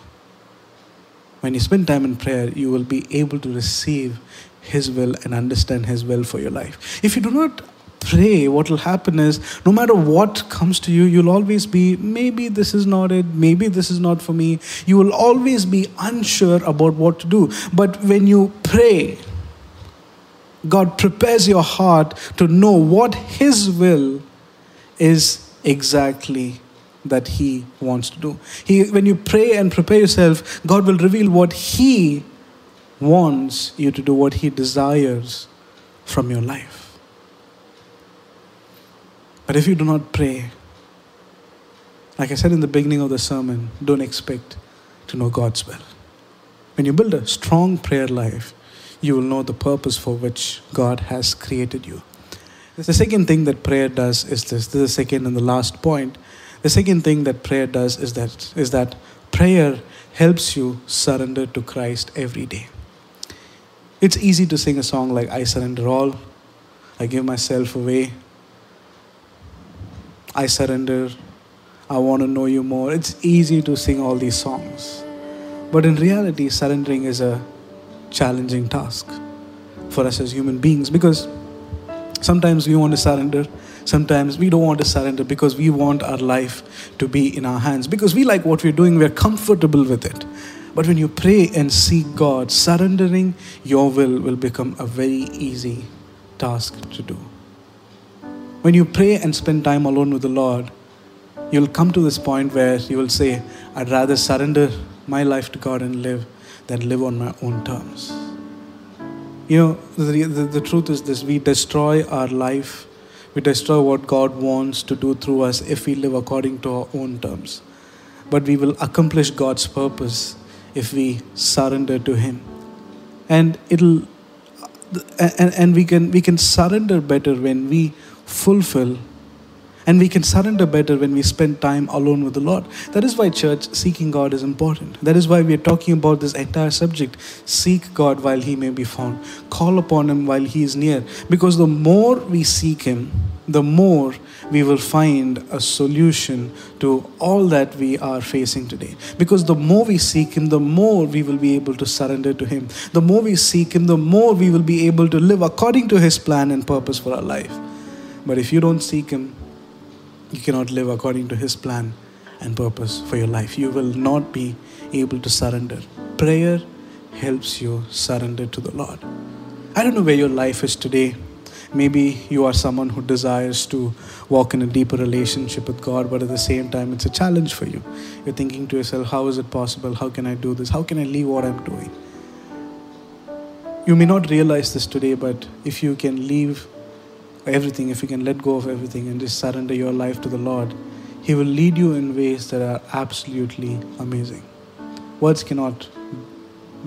When 1.40 1.54
you 1.54 1.60
spend 1.60 1.88
time 1.88 2.04
in 2.04 2.16
prayer, 2.16 2.48
you 2.50 2.70
will 2.70 2.84
be 2.84 3.06
able 3.10 3.40
to 3.40 3.52
receive 3.52 4.18
His 4.60 4.90
will 4.90 5.14
and 5.24 5.34
understand 5.34 5.86
His 5.86 6.04
will 6.04 6.22
for 6.22 6.38
your 6.38 6.52
life. 6.52 7.04
If 7.04 7.16
you 7.16 7.22
do 7.22 7.30
not 7.30 7.62
pray, 8.00 8.46
what 8.46 8.70
will 8.70 8.76
happen 8.76 9.18
is 9.18 9.40
no 9.66 9.72
matter 9.72 9.94
what 9.94 10.48
comes 10.48 10.78
to 10.80 10.92
you, 10.92 11.04
you'll 11.04 11.28
always 11.28 11.66
be, 11.66 11.96
maybe 11.96 12.48
this 12.48 12.72
is 12.72 12.86
not 12.86 13.10
it, 13.10 13.26
maybe 13.26 13.66
this 13.66 13.90
is 13.90 13.98
not 13.98 14.22
for 14.22 14.32
me. 14.32 14.60
You 14.86 14.96
will 14.96 15.12
always 15.12 15.66
be 15.66 15.88
unsure 15.98 16.62
about 16.64 16.94
what 16.94 17.18
to 17.20 17.26
do. 17.26 17.50
But 17.72 18.00
when 18.04 18.28
you 18.28 18.52
pray, 18.62 19.18
God 20.68 20.98
prepares 20.98 21.48
your 21.48 21.62
heart 21.62 22.16
to 22.36 22.46
know 22.46 22.72
what 22.72 23.14
His 23.14 23.70
will 23.70 24.22
is 24.98 25.50
exactly 25.64 26.60
that 27.04 27.28
He 27.28 27.66
wants 27.80 28.10
to 28.10 28.18
do. 28.18 28.38
He, 28.64 28.90
when 28.90 29.06
you 29.06 29.14
pray 29.14 29.56
and 29.56 29.70
prepare 29.70 30.00
yourself, 30.00 30.60
God 30.66 30.86
will 30.86 30.98
reveal 30.98 31.30
what 31.30 31.52
He 31.52 32.24
wants 33.00 33.72
you 33.76 33.90
to 33.90 34.02
do, 34.02 34.14
what 34.14 34.34
He 34.34 34.50
desires 34.50 35.48
from 36.04 36.30
your 36.30 36.40
life. 36.40 36.98
But 39.46 39.56
if 39.56 39.68
you 39.68 39.74
do 39.74 39.84
not 39.84 40.12
pray, 40.12 40.50
like 42.18 42.32
I 42.32 42.34
said 42.34 42.52
in 42.52 42.60
the 42.60 42.66
beginning 42.66 43.00
of 43.00 43.10
the 43.10 43.18
sermon, 43.18 43.70
don't 43.84 44.00
expect 44.00 44.56
to 45.08 45.16
know 45.16 45.28
God's 45.28 45.66
will. 45.66 45.78
When 46.74 46.86
you 46.86 46.92
build 46.92 47.14
a 47.14 47.26
strong 47.26 47.78
prayer 47.78 48.08
life, 48.08 48.52
you 49.00 49.14
will 49.16 49.22
know 49.22 49.42
the 49.42 49.52
purpose 49.52 49.96
for 49.96 50.14
which 50.14 50.62
God 50.72 51.00
has 51.00 51.34
created 51.34 51.86
you. 51.86 52.02
The 52.76 52.92
second 52.92 53.26
thing 53.26 53.44
that 53.44 53.62
prayer 53.62 53.88
does 53.88 54.24
is 54.24 54.44
this. 54.44 54.66
This 54.66 54.74
is 54.76 54.82
the 54.82 54.88
second 54.88 55.26
and 55.26 55.36
the 55.36 55.42
last 55.42 55.82
point. 55.82 56.18
The 56.62 56.68
second 56.68 57.02
thing 57.02 57.24
that 57.24 57.42
prayer 57.42 57.66
does 57.66 57.98
is 57.98 58.12
that 58.14 58.52
is 58.56 58.70
that 58.72 58.94
prayer 59.32 59.80
helps 60.14 60.56
you 60.56 60.80
surrender 60.86 61.46
to 61.46 61.62
Christ 61.62 62.10
every 62.16 62.46
day. 62.46 62.66
It's 64.00 64.16
easy 64.18 64.46
to 64.46 64.58
sing 64.58 64.78
a 64.78 64.82
song 64.82 65.14
like 65.14 65.30
I 65.30 65.44
surrender 65.44 65.88
all, 65.88 66.16
I 67.00 67.06
give 67.06 67.24
myself 67.24 67.74
away, 67.76 68.12
I 70.34 70.46
surrender, 70.46 71.10
I 71.88 71.98
want 71.98 72.20
to 72.22 72.26
know 72.26 72.44
you 72.44 72.62
more. 72.62 72.92
It's 72.92 73.16
easy 73.24 73.62
to 73.62 73.76
sing 73.76 74.00
all 74.00 74.16
these 74.16 74.36
songs. 74.36 75.02
But 75.72 75.86
in 75.86 75.96
reality, 75.96 76.50
surrendering 76.50 77.04
is 77.04 77.20
a 77.20 77.40
challenging 78.10 78.68
task 78.68 79.06
for 79.90 80.06
us 80.06 80.20
as 80.20 80.32
human 80.32 80.58
beings 80.58 80.90
because 80.90 81.28
sometimes 82.20 82.66
we 82.66 82.76
want 82.76 82.92
to 82.92 82.96
surrender 82.96 83.44
sometimes 83.84 84.38
we 84.38 84.50
don't 84.50 84.62
want 84.62 84.78
to 84.78 84.84
surrender 84.84 85.24
because 85.24 85.56
we 85.56 85.70
want 85.70 86.02
our 86.02 86.18
life 86.18 86.96
to 86.98 87.06
be 87.06 87.36
in 87.36 87.46
our 87.46 87.60
hands. 87.60 87.86
Because 87.86 88.14
we 88.14 88.24
like 88.24 88.44
what 88.44 88.64
we're 88.64 88.72
doing 88.72 88.98
we're 88.98 89.10
comfortable 89.10 89.84
with 89.84 90.04
it. 90.04 90.24
But 90.74 90.86
when 90.86 90.98
you 90.98 91.08
pray 91.08 91.48
and 91.54 91.72
seek 91.72 92.14
god 92.14 92.50
surrendering 92.50 93.34
your 93.64 93.90
will 93.90 94.20
will 94.20 94.36
become 94.36 94.76
a 94.78 94.86
very 94.86 95.28
easy 95.48 95.84
task 96.38 96.90
to 96.90 97.02
do. 97.02 97.18
When 98.62 98.74
you 98.74 98.84
pray 98.84 99.14
and 99.16 99.34
spend 99.34 99.64
time 99.64 99.86
alone 99.86 100.12
with 100.12 100.22
the 100.22 100.28
lord 100.28 100.70
you'll 101.52 101.68
come 101.68 101.92
to 101.92 102.00
this 102.00 102.18
point 102.18 102.52
where 102.52 102.76
you 102.76 102.98
will 102.98 103.08
say 103.08 103.42
i'd 103.76 103.88
rather 103.88 104.16
surrender 104.16 104.68
my 105.06 105.22
life 105.22 105.50
to 105.52 105.58
god 105.58 105.80
and 105.80 106.02
live 106.02 106.26
than 106.66 106.88
live 106.88 107.02
on 107.02 107.18
my 107.18 107.34
own 107.42 107.64
terms. 107.64 108.12
You 109.48 109.58
know, 109.58 109.78
the, 109.96 110.24
the, 110.24 110.44
the 110.44 110.60
truth 110.60 110.90
is 110.90 111.02
this 111.02 111.22
we 111.22 111.38
destroy 111.38 112.04
our 112.08 112.26
life, 112.28 112.86
we 113.34 113.42
destroy 113.42 113.80
what 113.80 114.06
God 114.06 114.36
wants 114.36 114.82
to 114.84 114.96
do 114.96 115.14
through 115.14 115.42
us 115.42 115.60
if 115.60 115.86
we 115.86 115.94
live 115.94 116.14
according 116.14 116.60
to 116.60 116.74
our 116.74 116.88
own 116.94 117.18
terms. 117.20 117.62
But 118.28 118.42
we 118.42 118.56
will 118.56 118.76
accomplish 118.80 119.30
God's 119.30 119.66
purpose 119.66 120.34
if 120.74 120.92
we 120.92 121.20
surrender 121.34 121.98
to 122.00 122.14
Him. 122.14 122.42
And 123.28 123.58
it'll 123.70 124.02
and, 125.18 125.54
and 125.54 125.74
we 125.74 125.84
can 125.84 126.10
we 126.10 126.20
can 126.20 126.38
surrender 126.38 127.00
better 127.00 127.34
when 127.34 127.68
we 127.68 127.92
fulfill 128.24 128.98
and 129.86 130.00
we 130.00 130.08
can 130.08 130.22
surrender 130.22 130.66
better 130.66 130.96
when 130.96 131.14
we 131.14 131.22
spend 131.22 131.60
time 131.60 131.88
alone 131.88 132.24
with 132.24 132.34
the 132.34 132.40
Lord. 132.40 132.64
That 132.92 133.04
is 133.04 133.16
why, 133.16 133.30
church, 133.30 133.72
seeking 133.72 134.10
God 134.10 134.34
is 134.34 134.42
important. 134.42 135.00
That 135.00 135.16
is 135.16 135.28
why 135.28 135.42
we 135.42 135.54
are 135.54 135.68
talking 135.68 135.94
about 135.94 136.20
this 136.20 136.34
entire 136.34 136.72
subject. 136.72 137.16
Seek 137.48 137.94
God 137.94 138.20
while 138.20 138.40
He 138.40 138.56
may 138.56 138.70
be 138.70 138.84
found, 138.84 139.24
call 139.48 139.78
upon 139.78 140.10
Him 140.10 140.26
while 140.26 140.42
He 140.42 140.64
is 140.64 140.74
near. 140.74 141.04
Because 141.30 141.56
the 141.56 141.68
more 141.68 142.16
we 142.16 142.42
seek 142.42 142.82
Him, 142.82 143.12
the 143.48 143.62
more 143.62 144.12
we 144.50 144.64
will 144.64 144.76
find 144.76 145.38
a 145.52 145.60
solution 145.60 146.52
to 146.80 147.08
all 147.20 147.46
that 147.46 147.76
we 147.76 147.96
are 147.98 148.20
facing 148.20 148.66
today. 148.66 148.96
Because 149.18 149.44
the 149.44 149.54
more 149.54 149.84
we 149.84 149.98
seek 149.98 150.36
Him, 150.36 150.46
the 150.46 150.58
more 150.58 151.06
we 151.06 151.22
will 151.22 151.36
be 151.36 151.54
able 151.54 151.74
to 151.76 151.86
surrender 151.86 152.34
to 152.34 152.44
Him. 152.44 152.66
The 152.92 153.00
more 153.00 153.22
we 153.22 153.36
seek 153.36 153.72
Him, 153.72 153.86
the 153.86 153.96
more 153.96 154.34
we 154.34 154.50
will 154.50 154.62
be 154.62 154.88
able 154.88 155.08
to 155.08 155.20
live 155.20 155.42
according 155.42 155.88
to 155.88 156.00
His 156.00 156.18
plan 156.18 156.50
and 156.50 156.66
purpose 156.66 156.98
for 156.98 157.14
our 157.14 157.22
life. 157.22 157.56
But 158.26 158.38
if 158.38 158.52
you 158.52 158.58
don't 158.58 158.80
seek 158.80 159.10
Him, 159.10 159.34
you 160.32 160.40
cannot 160.40 160.70
live 160.70 160.88
according 160.88 161.28
to 161.28 161.36
His 161.36 161.56
plan 161.56 161.92
and 162.40 162.56
purpose 162.56 163.00
for 163.08 163.16
your 163.16 163.26
life. 163.26 163.58
You 163.58 163.70
will 163.70 163.94
not 163.94 164.32
be 164.32 164.56
able 164.92 165.20
to 165.20 165.30
surrender. 165.30 165.80
Prayer 166.18 166.60
helps 167.12 167.60
you 167.60 167.84
surrender 167.90 168.46
to 168.46 168.60
the 168.60 168.70
Lord. 168.76 168.98
I 169.74 169.82
don't 169.82 169.94
know 169.94 170.02
where 170.02 170.14
your 170.14 170.28
life 170.28 170.64
is 170.64 170.76
today. 170.76 171.14
Maybe 171.74 172.24
you 172.30 172.44
are 172.44 172.52
someone 172.52 172.90
who 172.90 173.02
desires 173.02 173.66
to 173.66 173.92
walk 174.28 174.54
in 174.54 174.62
a 174.62 174.66
deeper 174.66 174.96
relationship 174.96 175.66
with 175.66 175.80
God, 175.82 176.10
but 176.10 176.22
at 176.22 176.28
the 176.28 176.38
same 176.38 176.70
time, 176.70 176.92
it's 176.92 177.06
a 177.06 177.10
challenge 177.10 177.54
for 177.54 177.66
you. 177.66 177.82
You're 178.24 178.34
thinking 178.34 178.66
to 178.68 178.76
yourself, 178.76 179.08
How 179.08 179.26
is 179.26 179.38
it 179.38 179.50
possible? 179.50 179.94
How 179.94 180.08
can 180.08 180.26
I 180.26 180.34
do 180.34 180.54
this? 180.54 180.70
How 180.70 180.82
can 180.82 180.98
I 180.98 181.04
leave 181.04 181.26
what 181.26 181.44
I'm 181.44 181.62
doing? 181.64 181.90
You 183.86 183.94
may 183.96 184.06
not 184.06 184.30
realize 184.30 184.74
this 184.74 184.86
today, 184.86 185.14
but 185.14 185.46
if 185.64 185.82
you 185.82 185.94
can 185.94 186.26
leave 186.26 186.66
everything, 187.46 187.90
if 187.90 188.02
you 188.02 188.08
can 188.08 188.24
let 188.24 188.38
go 188.38 188.56
of 188.56 188.66
everything 188.66 189.08
and 189.08 189.20
just 189.20 189.38
surrender 189.38 189.74
your 189.74 189.92
life 189.92 190.20
to 190.22 190.28
the 190.28 190.38
Lord, 190.38 190.74
He 191.22 191.34
will 191.34 191.44
lead 191.44 191.78
you 191.78 191.94
in 191.94 192.14
ways 192.16 192.50
that 192.50 192.62
are 192.62 192.80
absolutely 192.92 193.78
amazing. 193.98 194.42
Words 195.20 195.44
cannot 195.44 195.88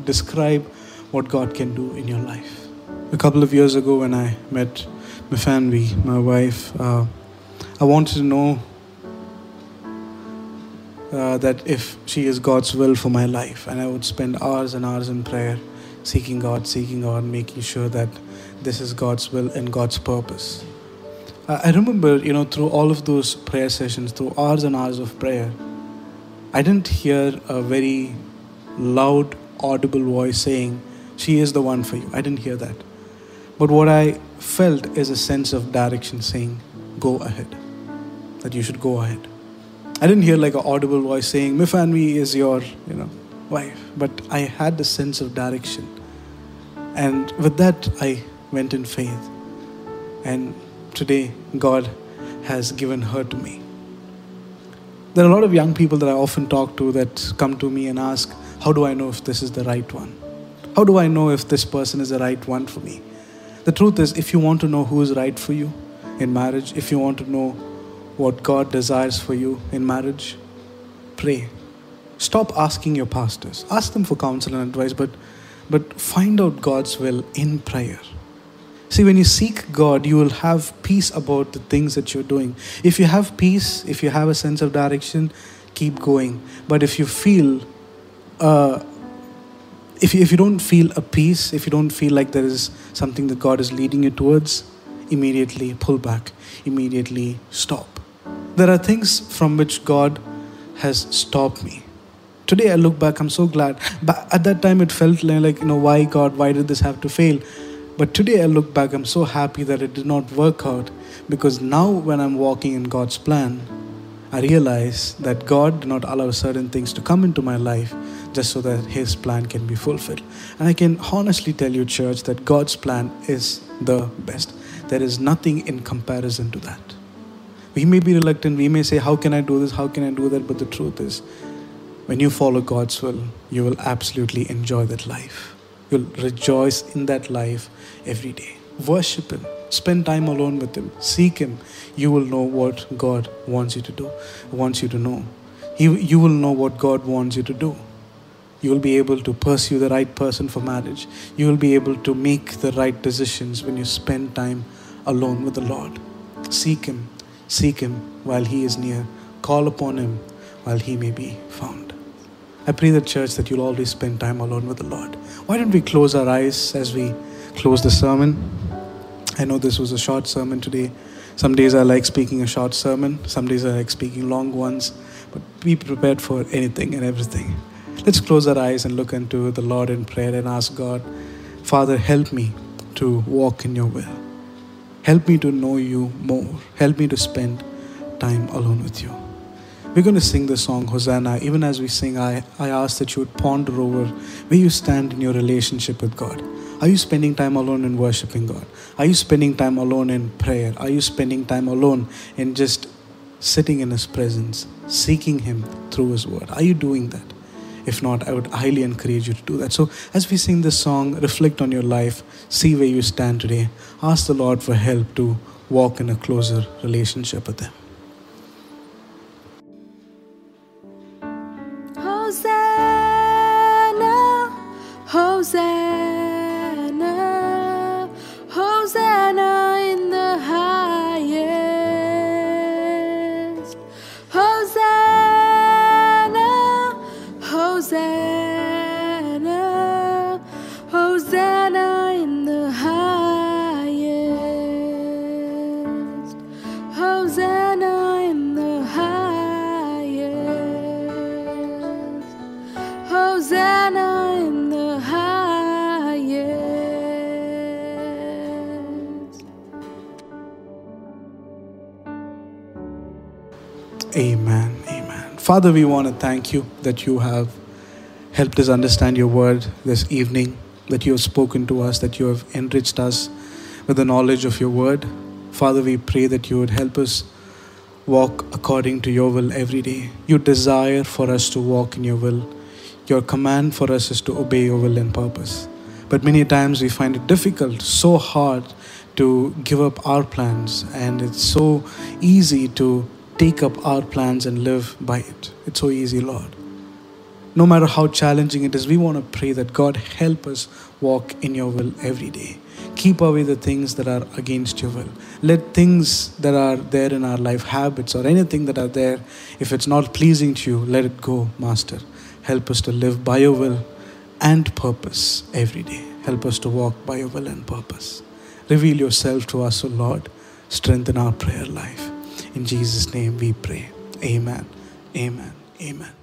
describe 0.06 0.66
what 1.12 1.28
God 1.28 1.56
can 1.56 1.74
do 1.74 1.96
in 1.96 2.08
your 2.08 2.20
life. 2.20 2.68
A 3.12 3.18
couple 3.18 3.42
of 3.42 3.54
years 3.54 3.76
ago, 3.76 4.00
when 4.00 4.14
I 4.14 4.36
met 4.52 4.86
Mifanvi, 5.30 6.06
my 6.06 6.20
wife, 6.20 6.80
uh, 6.80 7.06
I 7.82 7.84
wanted 7.84 8.16
to 8.16 8.24
know 8.24 8.60
uh, 11.12 11.38
that 11.40 11.66
if 11.68 11.98
she 12.06 12.28
is 12.28 12.40
God's 12.40 12.76
will 12.76 12.96
for 12.96 13.10
my 13.10 13.26
life, 13.26 13.68
and 13.68 13.82
I 13.82 13.88
would 13.88 14.06
spend 14.06 14.42
hours 14.42 14.74
and 14.74 14.86
hours 14.86 15.10
in 15.10 15.24
prayer, 15.24 15.58
seeking 16.04 16.40
God, 16.40 16.68
seeking 16.68 17.02
God, 17.02 17.24
making 17.24 17.62
sure 17.62 17.90
that 17.90 18.10
this 18.62 18.82
is 18.82 18.94
God's 18.94 19.32
will 19.32 19.50
and 19.52 19.72
God's 19.72 19.98
purpose. 19.98 20.64
I 21.48 21.72
remember, 21.72 22.18
you 22.18 22.32
know, 22.32 22.44
through 22.44 22.68
all 22.70 22.92
of 22.92 23.06
those 23.06 23.34
prayer 23.34 23.70
sessions, 23.70 24.12
through 24.12 24.34
hours 24.38 24.64
and 24.64 24.76
hours 24.76 25.00
of 25.00 25.18
prayer, 25.18 25.52
I 26.54 26.62
didn't 26.62 26.88
hear 26.88 27.40
a 27.48 27.62
very 27.62 28.14
loud 28.78 29.36
audible 29.60 30.04
voice 30.04 30.38
saying, 30.38 30.82
She 31.18 31.40
is 31.40 31.54
the 31.54 31.62
one 31.62 31.84
for 31.84 31.96
you. 31.96 32.10
I 32.14 32.22
didn't 32.22 32.40
hear 32.40 32.56
that. 32.56 32.76
But 33.58 33.72
what 33.72 33.90
I 33.90 34.14
felt 34.38 34.98
is 34.98 35.10
a 35.10 35.16
sense 35.16 35.52
of 35.54 35.72
direction 35.72 36.22
saying, 36.22 36.60
Go 37.00 37.18
ahead. 37.18 37.56
That 38.42 38.54
you 38.54 38.62
should 38.62 38.80
go 38.80 39.02
ahead. 39.02 39.28
I 40.02 40.08
didn't 40.08 40.24
hear 40.24 40.38
like 40.38 40.54
an 40.54 40.62
audible 40.64 41.02
voice 41.02 41.28
saying, 41.28 41.58
Mifanvi 41.58 42.16
is 42.16 42.36
your, 42.36 42.62
you 42.62 42.94
know, 42.94 43.10
wife. 43.50 43.80
But 43.98 44.12
I 44.30 44.40
had 44.40 44.78
the 44.78 44.84
sense 44.84 45.20
of 45.20 45.34
direction. 45.34 45.88
And 46.96 47.32
with 47.34 47.58
that, 47.58 47.90
I 48.02 48.24
went 48.52 48.74
in 48.74 48.86
faith. 48.86 49.30
And 50.24 50.54
today, 50.94 51.32
God 51.58 51.90
has 52.44 52.72
given 52.72 53.02
her 53.02 53.24
to 53.24 53.36
me. 53.36 53.62
There 55.14 55.26
are 55.26 55.30
a 55.30 55.34
lot 55.34 55.44
of 55.44 55.54
young 55.54 55.74
people 55.74 55.98
that 55.98 56.10
I 56.10 56.14
often 56.14 56.48
talk 56.48 56.78
to 56.78 56.92
that 56.92 57.34
come 57.38 57.58
to 57.60 57.70
me 57.70 57.88
and 57.88 58.00
ask, 58.00 58.34
How 58.62 58.74
do 58.74 58.86
I 58.86 58.94
know 58.94 59.10
if 59.10 59.24
this 59.24 59.42
is 59.42 59.52
the 59.52 59.64
right 59.64 59.92
one? 59.92 60.16
How 60.76 60.84
do 60.84 60.98
I 60.98 61.08
know 61.08 61.30
if 61.30 61.48
this 61.50 61.66
person 61.66 62.00
is 62.00 62.10
the 62.10 62.20
right 62.20 62.48
one 62.48 62.68
for 62.68 62.80
me? 62.82 63.02
The 63.66 63.72
truth 63.72 64.00
is, 64.00 64.14
if 64.14 64.34
you 64.34 64.40
want 64.40 64.62
to 64.62 64.68
know 64.68 64.86
who 64.86 65.02
is 65.02 65.14
right 65.14 65.38
for 65.38 65.54
you 65.54 65.74
in 66.20 66.32
marriage, 66.32 66.74
if 66.78 66.92
you 66.92 67.00
want 67.00 67.18
to 67.20 67.30
know 67.30 67.52
what 68.18 68.44
God 68.44 68.72
desires 68.72 69.20
for 69.20 69.34
you 69.34 69.62
in 69.72 69.86
marriage, 69.86 70.38
pray. 71.18 71.50
Stop 72.18 72.52
asking 72.58 72.96
your 72.96 73.06
pastors. 73.06 73.66
Ask 73.72 73.94
them 73.94 74.04
for 74.04 74.16
counsel 74.16 74.54
and 74.56 74.70
advice, 74.70 74.94
but, 74.94 75.10
but 75.70 76.00
find 76.00 76.40
out 76.40 76.62
God's 76.62 77.00
will 77.00 77.24
in 77.34 77.60
prayer. 77.60 78.00
See, 78.90 79.04
when 79.04 79.18
you 79.18 79.24
seek 79.24 79.72
God, 79.72 80.06
you 80.08 80.18
will 80.18 80.30
have 80.30 80.74
peace 80.82 81.12
about 81.12 81.54
the 81.54 81.60
things 81.60 81.94
that 81.94 82.14
you're 82.14 82.24
doing. 82.24 82.56
If 82.84 83.00
you 83.00 83.06
have 83.06 83.38
peace, 83.38 83.86
if 83.86 84.02
you 84.02 84.10
have 84.10 84.28
a 84.28 84.34
sense 84.34 84.64
of 84.64 84.74
direction, 84.74 85.32
keep 85.76 86.00
going. 86.00 86.42
But 86.68 86.82
if 86.82 86.98
you 86.98 87.06
feel, 87.06 87.62
uh, 88.40 88.84
if 90.02 90.16
you, 90.16 90.22
if 90.22 90.32
you 90.32 90.38
don't 90.38 90.58
feel 90.58 90.92
a 90.96 91.02
peace, 91.02 91.54
if 91.54 91.68
you 91.68 91.70
don't 91.70 91.92
feel 91.92 92.14
like 92.14 92.32
there 92.32 92.44
is 92.44 92.72
something 92.94 93.28
that 93.28 93.38
God 93.38 93.60
is 93.60 93.72
leading 93.72 94.02
you 94.02 94.10
towards, 94.10 94.64
immediately 95.12 95.76
pull 95.76 96.00
back, 96.00 96.32
immediately 96.66 97.40
stop. 97.52 98.00
There 98.56 98.72
are 98.72 98.78
things 98.78 99.20
from 99.38 99.56
which 99.56 99.86
God 99.86 100.20
has 100.78 101.02
stopped 101.16 101.64
me. 101.64 101.84
Today 102.48 102.72
I 102.72 102.76
look 102.76 102.98
back, 102.98 103.20
I'm 103.20 103.30
so 103.30 103.46
glad. 103.46 103.78
But 104.02 104.28
at 104.34 104.44
that 104.46 104.64
time 104.64 104.82
it 104.82 104.92
felt 104.92 105.22
like, 105.24 105.60
you 105.60 105.66
know, 105.66 105.76
why 105.76 106.06
God, 106.06 106.38
why 106.38 106.54
did 106.54 106.68
this 106.68 106.80
have 106.80 107.00
to 107.02 107.10
fail? 107.10 107.40
But 108.00 108.14
today 108.14 108.42
I 108.42 108.46
look 108.46 108.74
back, 108.74 108.94
I'm 108.94 109.04
so 109.04 109.26
happy 109.26 109.64
that 109.64 109.82
it 109.82 109.94
did 109.94 110.06
not 110.06 110.32
work 110.32 110.66
out 110.66 110.90
because 111.28 111.60
now 111.60 111.90
when 111.92 112.22
I'm 112.22 112.38
walking 112.38 112.74
in 112.74 112.84
God's 112.84 113.18
plan, 113.18 113.60
I 114.32 114.40
realize 114.40 115.16
that 115.16 115.46
God 115.46 115.82
did 115.82 115.90
not 115.90 116.06
allow 116.06 116.32
certain 116.32 116.70
things 116.70 116.94
to 116.94 117.02
come 117.02 117.26
into 117.26 117.42
my 117.42 117.58
life 117.58 117.94
just 118.32 118.52
so 118.52 118.62
that 118.62 118.86
His 118.86 119.18
plan 119.18 119.48
can 119.48 119.68
be 119.68 119.76
fulfilled. 119.76 120.22
And 120.60 120.70
I 120.70 120.74
can 120.74 120.98
honestly 121.12 121.52
tell 121.52 121.74
you, 121.74 121.84
church, 121.84 122.24
that 122.24 122.46
God's 122.46 122.78
plan 122.78 123.12
is 123.28 123.60
the 123.82 124.10
best. 124.20 124.54
There 124.88 125.04
is 125.04 125.20
nothing 125.20 125.68
in 125.68 125.82
comparison 125.82 126.52
to 126.52 126.60
that. 126.60 126.96
We 127.76 127.84
may 127.84 128.00
be 128.00 128.14
reluctant, 128.14 128.58
we 128.58 128.70
may 128.70 128.84
say, 128.84 129.00
How 129.00 129.18
can 129.18 129.34
I 129.34 129.42
do 129.42 129.60
this? 129.60 129.72
How 129.72 129.90
can 129.90 130.06
I 130.06 130.12
do 130.12 130.30
that? 130.30 130.48
But 130.48 130.60
the 130.60 130.68
truth 130.68 131.02
is, 131.02 131.20
when 132.06 132.22
you 132.22 132.30
follow 132.30 132.62
God's 132.62 133.02
will, 133.02 133.26
you 133.52 133.66
will 133.66 133.80
absolutely 133.82 134.50
enjoy 134.50 134.86
that 134.86 135.06
life. 135.06 135.54
You'll 135.92 136.10
rejoice 136.22 136.96
in 136.96 137.08
that 137.08 137.30
life 137.30 137.70
every 138.10 138.34
day. 138.34 138.58
Worship 138.86 139.32
Him. 139.32 139.46
Spend 139.70 140.06
time 140.06 140.28
alone 140.28 140.58
with 140.60 140.76
Him. 140.76 140.92
Seek 141.00 141.38
Him. 141.38 141.58
You 141.96 142.12
will 142.12 142.26
know 142.26 142.42
what 142.42 142.98
God 142.98 143.30
wants 143.48 143.76
you 143.76 143.82
to 143.84 143.92
do, 143.92 144.10
wants 144.52 144.82
you 144.82 144.90
to 144.90 144.98
know. 144.98 145.24
He, 145.78 145.86
you 145.86 146.20
will 146.20 146.30
know 146.30 146.52
what 146.52 146.78
God 146.78 147.06
wants 147.06 147.36
you 147.36 147.44
to 147.44 147.54
do. 147.54 147.76
You 148.62 148.72
will 148.72 148.80
be 148.80 148.98
able 148.98 149.22
to 149.22 149.34
pursue 149.34 149.80
the 149.80 149.90
right 149.90 150.14
person 150.16 150.50
for 150.50 150.60
marriage. 150.60 151.08
You 151.38 151.48
will 151.48 151.58
be 151.58 151.76
able 151.76 151.96
to 151.96 152.14
make 152.14 152.58
the 152.64 152.72
right 152.74 153.02
decisions 153.02 153.64
when 153.64 153.78
you 153.78 153.86
spend 153.86 154.36
time 154.36 154.66
alone 155.06 155.46
with 155.46 155.54
the 155.54 155.62
Lord. 155.62 156.00
Seek 156.50 156.86
Him. 156.86 157.08
Seek 157.48 157.80
Him 157.80 157.94
while 158.24 158.46
He 158.46 158.64
is 158.64 158.78
near. 158.78 159.06
Call 159.42 159.68
upon 159.68 159.98
Him 159.98 160.20
while 160.64 160.80
He 160.80 160.98
may 160.98 161.12
be 161.12 161.38
found. 161.50 161.94
I 162.68 162.72
pray 162.72 162.90
the 162.92 163.02
church 163.02 163.36
that 163.36 163.50
you'll 163.50 163.62
always 163.62 163.90
spend 163.90 164.20
time 164.20 164.42
alone 164.42 164.68
with 164.68 164.78
the 164.78 164.86
Lord. 164.86 165.16
Why 165.48 165.58
don't 165.58 165.72
we 165.72 165.82
close 165.82 166.14
our 166.14 166.28
eyes 166.28 166.76
as 166.76 166.94
we 166.94 167.14
close 167.60 167.84
the 167.84 167.92
sermon? 167.92 168.38
I 169.38 169.44
know 169.44 169.58
this 169.58 169.80
was 169.80 169.92
a 169.92 169.98
short 169.98 170.28
sermon 170.28 170.62
today. 170.62 170.92
Some 171.36 171.56
days 171.56 171.76
I 171.76 171.84
like 171.84 172.06
speaking 172.06 172.42
a 172.42 172.48
short 172.48 172.74
sermon, 172.74 173.20
some 173.28 173.50
days 173.50 173.66
I 173.66 173.72
like 173.72 173.90
speaking 173.90 174.30
long 174.30 174.54
ones, 174.54 174.94
but 175.34 175.42
be 175.60 175.76
prepared 175.76 176.22
for 176.22 176.46
anything 176.52 176.96
and 176.96 177.04
everything. 177.04 177.54
Let's 178.06 178.22
close 178.22 178.48
our 178.48 178.58
eyes 178.58 178.86
and 178.86 178.96
look 178.96 179.12
into 179.12 179.52
the 179.52 179.62
Lord 179.62 179.90
in 179.90 180.06
prayer 180.06 180.34
and 180.34 180.48
ask 180.48 180.74
God, 180.74 181.02
Father, 181.64 181.98
help 181.98 182.32
me 182.32 182.54
to 182.96 183.20
walk 183.28 183.66
in 183.66 183.76
your 183.76 183.88
will. 183.88 184.16
Help 185.04 185.28
me 185.28 185.38
to 185.40 185.52
know 185.52 185.76
you 185.76 186.14
more. 186.22 186.48
Help 186.76 186.98
me 186.98 187.10
to 187.10 187.18
spend 187.18 187.62
time 188.22 188.48
alone 188.50 188.84
with 188.84 189.02
you. 189.02 189.14
We're 189.96 190.04
going 190.04 190.16
to 190.16 190.22
sing 190.22 190.46
the 190.46 190.56
song 190.56 190.88
Hosanna. 190.88 191.40
Even 191.42 191.66
as 191.66 191.82
we 191.82 191.90
sing, 191.90 192.18
I, 192.18 192.44
I 192.58 192.70
ask 192.70 193.00
that 193.00 193.16
you 193.16 193.24
would 193.24 193.34
ponder 193.34 193.82
over 193.82 194.06
where 194.06 194.60
you 194.60 194.70
stand 194.70 195.12
in 195.12 195.20
your 195.20 195.34
relationship 195.34 196.02
with 196.02 196.16
God. 196.16 196.42
Are 196.82 196.88
you 196.88 196.96
spending 196.96 197.36
time 197.36 197.58
alone 197.58 197.84
in 197.84 197.98
worshiping 197.98 198.48
God? 198.48 198.66
Are 198.98 199.06
you 199.06 199.14
spending 199.14 199.56
time 199.56 199.78
alone 199.78 200.10
in 200.10 200.30
prayer? 200.38 200.74
Are 200.78 200.90
you 200.90 201.02
spending 201.02 201.46
time 201.46 201.68
alone 201.68 202.08
in 202.38 202.56
just 202.56 202.88
sitting 203.42 203.82
in 203.82 203.92
His 203.92 204.06
presence, 204.06 204.66
seeking 204.88 205.40
Him 205.40 205.64
through 205.92 206.12
His 206.12 206.26
word? 206.26 206.50
Are 206.52 206.64
you 206.64 206.74
doing 206.74 207.10
that? 207.10 207.34
If 207.86 208.02
not, 208.02 208.30
I 208.30 208.34
would 208.34 208.48
highly 208.48 208.84
encourage 208.84 209.28
you 209.28 209.34
to 209.34 209.44
do 209.44 209.58
that. 209.58 209.74
So, 209.74 209.90
as 210.14 210.30
we 210.32 210.38
sing 210.38 210.62
this 210.62 210.80
song, 210.80 211.16
reflect 211.20 211.62
on 211.62 211.72
your 211.72 211.82
life, 211.82 212.24
see 212.48 212.76
where 212.76 212.86
you 212.86 213.02
stand 213.02 213.42
today, 213.42 213.70
ask 214.02 214.28
the 214.28 214.34
Lord 214.34 214.64
for 214.64 214.76
help 214.76 215.16
to 215.16 215.38
walk 215.70 216.00
in 216.00 216.10
a 216.10 216.16
closer 216.16 216.66
relationship 216.82 217.48
with 217.48 217.60
Him. 217.60 217.74
Hosanna 253.40 254.46
in 254.46 254.70
the 254.70 255.00
highest. 255.00 256.26
Amen. 264.14 264.76
Amen. 264.90 265.38
Father, 265.38 265.72
we 265.72 265.86
want 265.86 266.10
to 266.10 266.14
thank 266.16 266.52
you 266.52 266.66
that 266.82 267.06
you 267.06 267.20
have 267.20 267.50
helped 268.34 268.60
us 268.60 268.68
understand 268.68 269.16
your 269.16 269.28
word 269.28 269.68
this 269.86 270.06
evening, 270.12 270.58
that 270.90 271.06
you 271.06 271.14
have 271.14 271.22
spoken 271.22 271.66
to 271.68 271.82
us, 271.82 272.00
that 272.00 272.20
you 272.20 272.26
have 272.26 272.44
enriched 272.54 273.00
us 273.00 273.30
with 273.88 273.96
the 273.96 274.04
knowledge 274.04 274.44
of 274.44 274.60
your 274.60 274.70
word. 274.70 275.06
Father, 275.52 275.82
we 275.82 275.96
pray 275.96 276.28
that 276.28 276.50
you 276.50 276.60
would 276.60 276.72
help 276.72 276.98
us 276.98 277.24
walk 278.06 278.44
according 278.54 279.00
to 279.04 279.10
your 279.10 279.32
will 279.32 279.54
every 279.54 279.82
day. 279.82 280.10
You 280.28 280.40
desire 280.40 281.06
for 281.06 281.32
us 281.32 281.50
to 281.52 281.62
walk 281.62 281.96
in 281.96 282.04
your 282.04 282.18
will. 282.18 282.59
Your 283.10 283.24
command 283.24 283.74
for 283.74 283.92
us 283.92 284.12
is 284.12 284.22
to 284.22 284.38
obey 284.38 284.66
your 284.66 284.78
will 284.78 285.00
and 285.00 285.12
purpose. 285.12 285.68
But 286.10 286.24
many 286.24 286.46
times 286.46 286.80
we 286.80 286.90
find 286.90 287.16
it 287.16 287.26
difficult, 287.26 287.82
so 287.82 288.20
hard 288.20 288.64
to 289.16 289.56
give 289.64 289.82
up 289.82 290.06
our 290.08 290.24
plans, 290.24 290.86
and 290.94 291.20
it's 291.20 291.42
so 291.42 291.84
easy 292.22 292.68
to 292.70 293.10
take 293.40 293.64
up 293.64 293.84
our 293.84 294.04
plans 294.04 294.46
and 294.46 294.64
live 294.64 294.96
by 295.02 295.20
it. 295.20 295.52
It's 295.66 295.80
so 295.80 295.90
easy, 295.90 296.22
Lord. 296.22 296.56
No 297.56 297.66
matter 297.66 297.88
how 297.88 298.06
challenging 298.08 298.64
it 298.64 298.76
is, 298.76 298.88
we 298.88 298.96
want 298.96 299.18
to 299.18 299.40
pray 299.40 299.54
that 299.54 299.74
God 299.74 299.98
help 299.98 300.46
us 300.46 300.68
walk 301.02 301.34
in 301.44 301.56
your 301.56 301.70
will 301.70 301.92
every 302.04 302.30
day. 302.30 302.60
Keep 302.96 303.22
away 303.22 303.42
the 303.42 303.56
things 303.56 303.96
that 303.96 304.08
are 304.08 304.28
against 304.38 304.84
your 304.84 304.92
will. 304.92 305.10
Let 305.42 305.74
things 305.74 306.36
that 306.38 306.54
are 306.54 306.76
there 306.76 307.12
in 307.12 307.24
our 307.24 307.38
life, 307.38 307.64
habits 307.64 308.14
or 308.14 308.28
anything 308.28 308.66
that 308.66 308.78
are 308.78 308.88
there, 308.88 309.20
if 309.60 309.74
it's 309.74 309.88
not 309.88 310.14
pleasing 310.14 310.54
to 310.54 310.70
you, 310.70 310.80
let 310.86 311.06
it 311.06 311.20
go, 311.22 311.50
Master. 311.58 312.00
Help 312.50 312.72
us 312.72 312.82
to 312.82 312.92
live 312.92 313.24
by 313.24 313.38
your 313.38 313.52
will 313.52 313.86
and 314.42 314.76
purpose 314.76 315.44
every 315.54 315.84
day. 315.84 316.04
Help 316.24 316.48
us 316.48 316.58
to 316.58 316.68
walk 316.68 316.96
by 317.06 317.18
your 317.18 317.28
will 317.28 317.46
and 317.46 317.68
purpose. 317.68 318.24
Reveal 318.68 318.98
yourself 318.98 319.46
to 319.46 319.62
us, 319.62 319.84
O 319.84 319.88
Lord. 319.88 320.30
Strengthen 320.68 321.16
our 321.16 321.32
prayer 321.32 321.68
life. 321.68 322.10
In 322.56 322.66
Jesus' 322.66 323.14
name 323.14 323.38
we 323.38 323.54
pray. 323.54 323.92
Amen. 324.24 324.66
Amen. 325.16 325.54
Amen. 325.80 326.19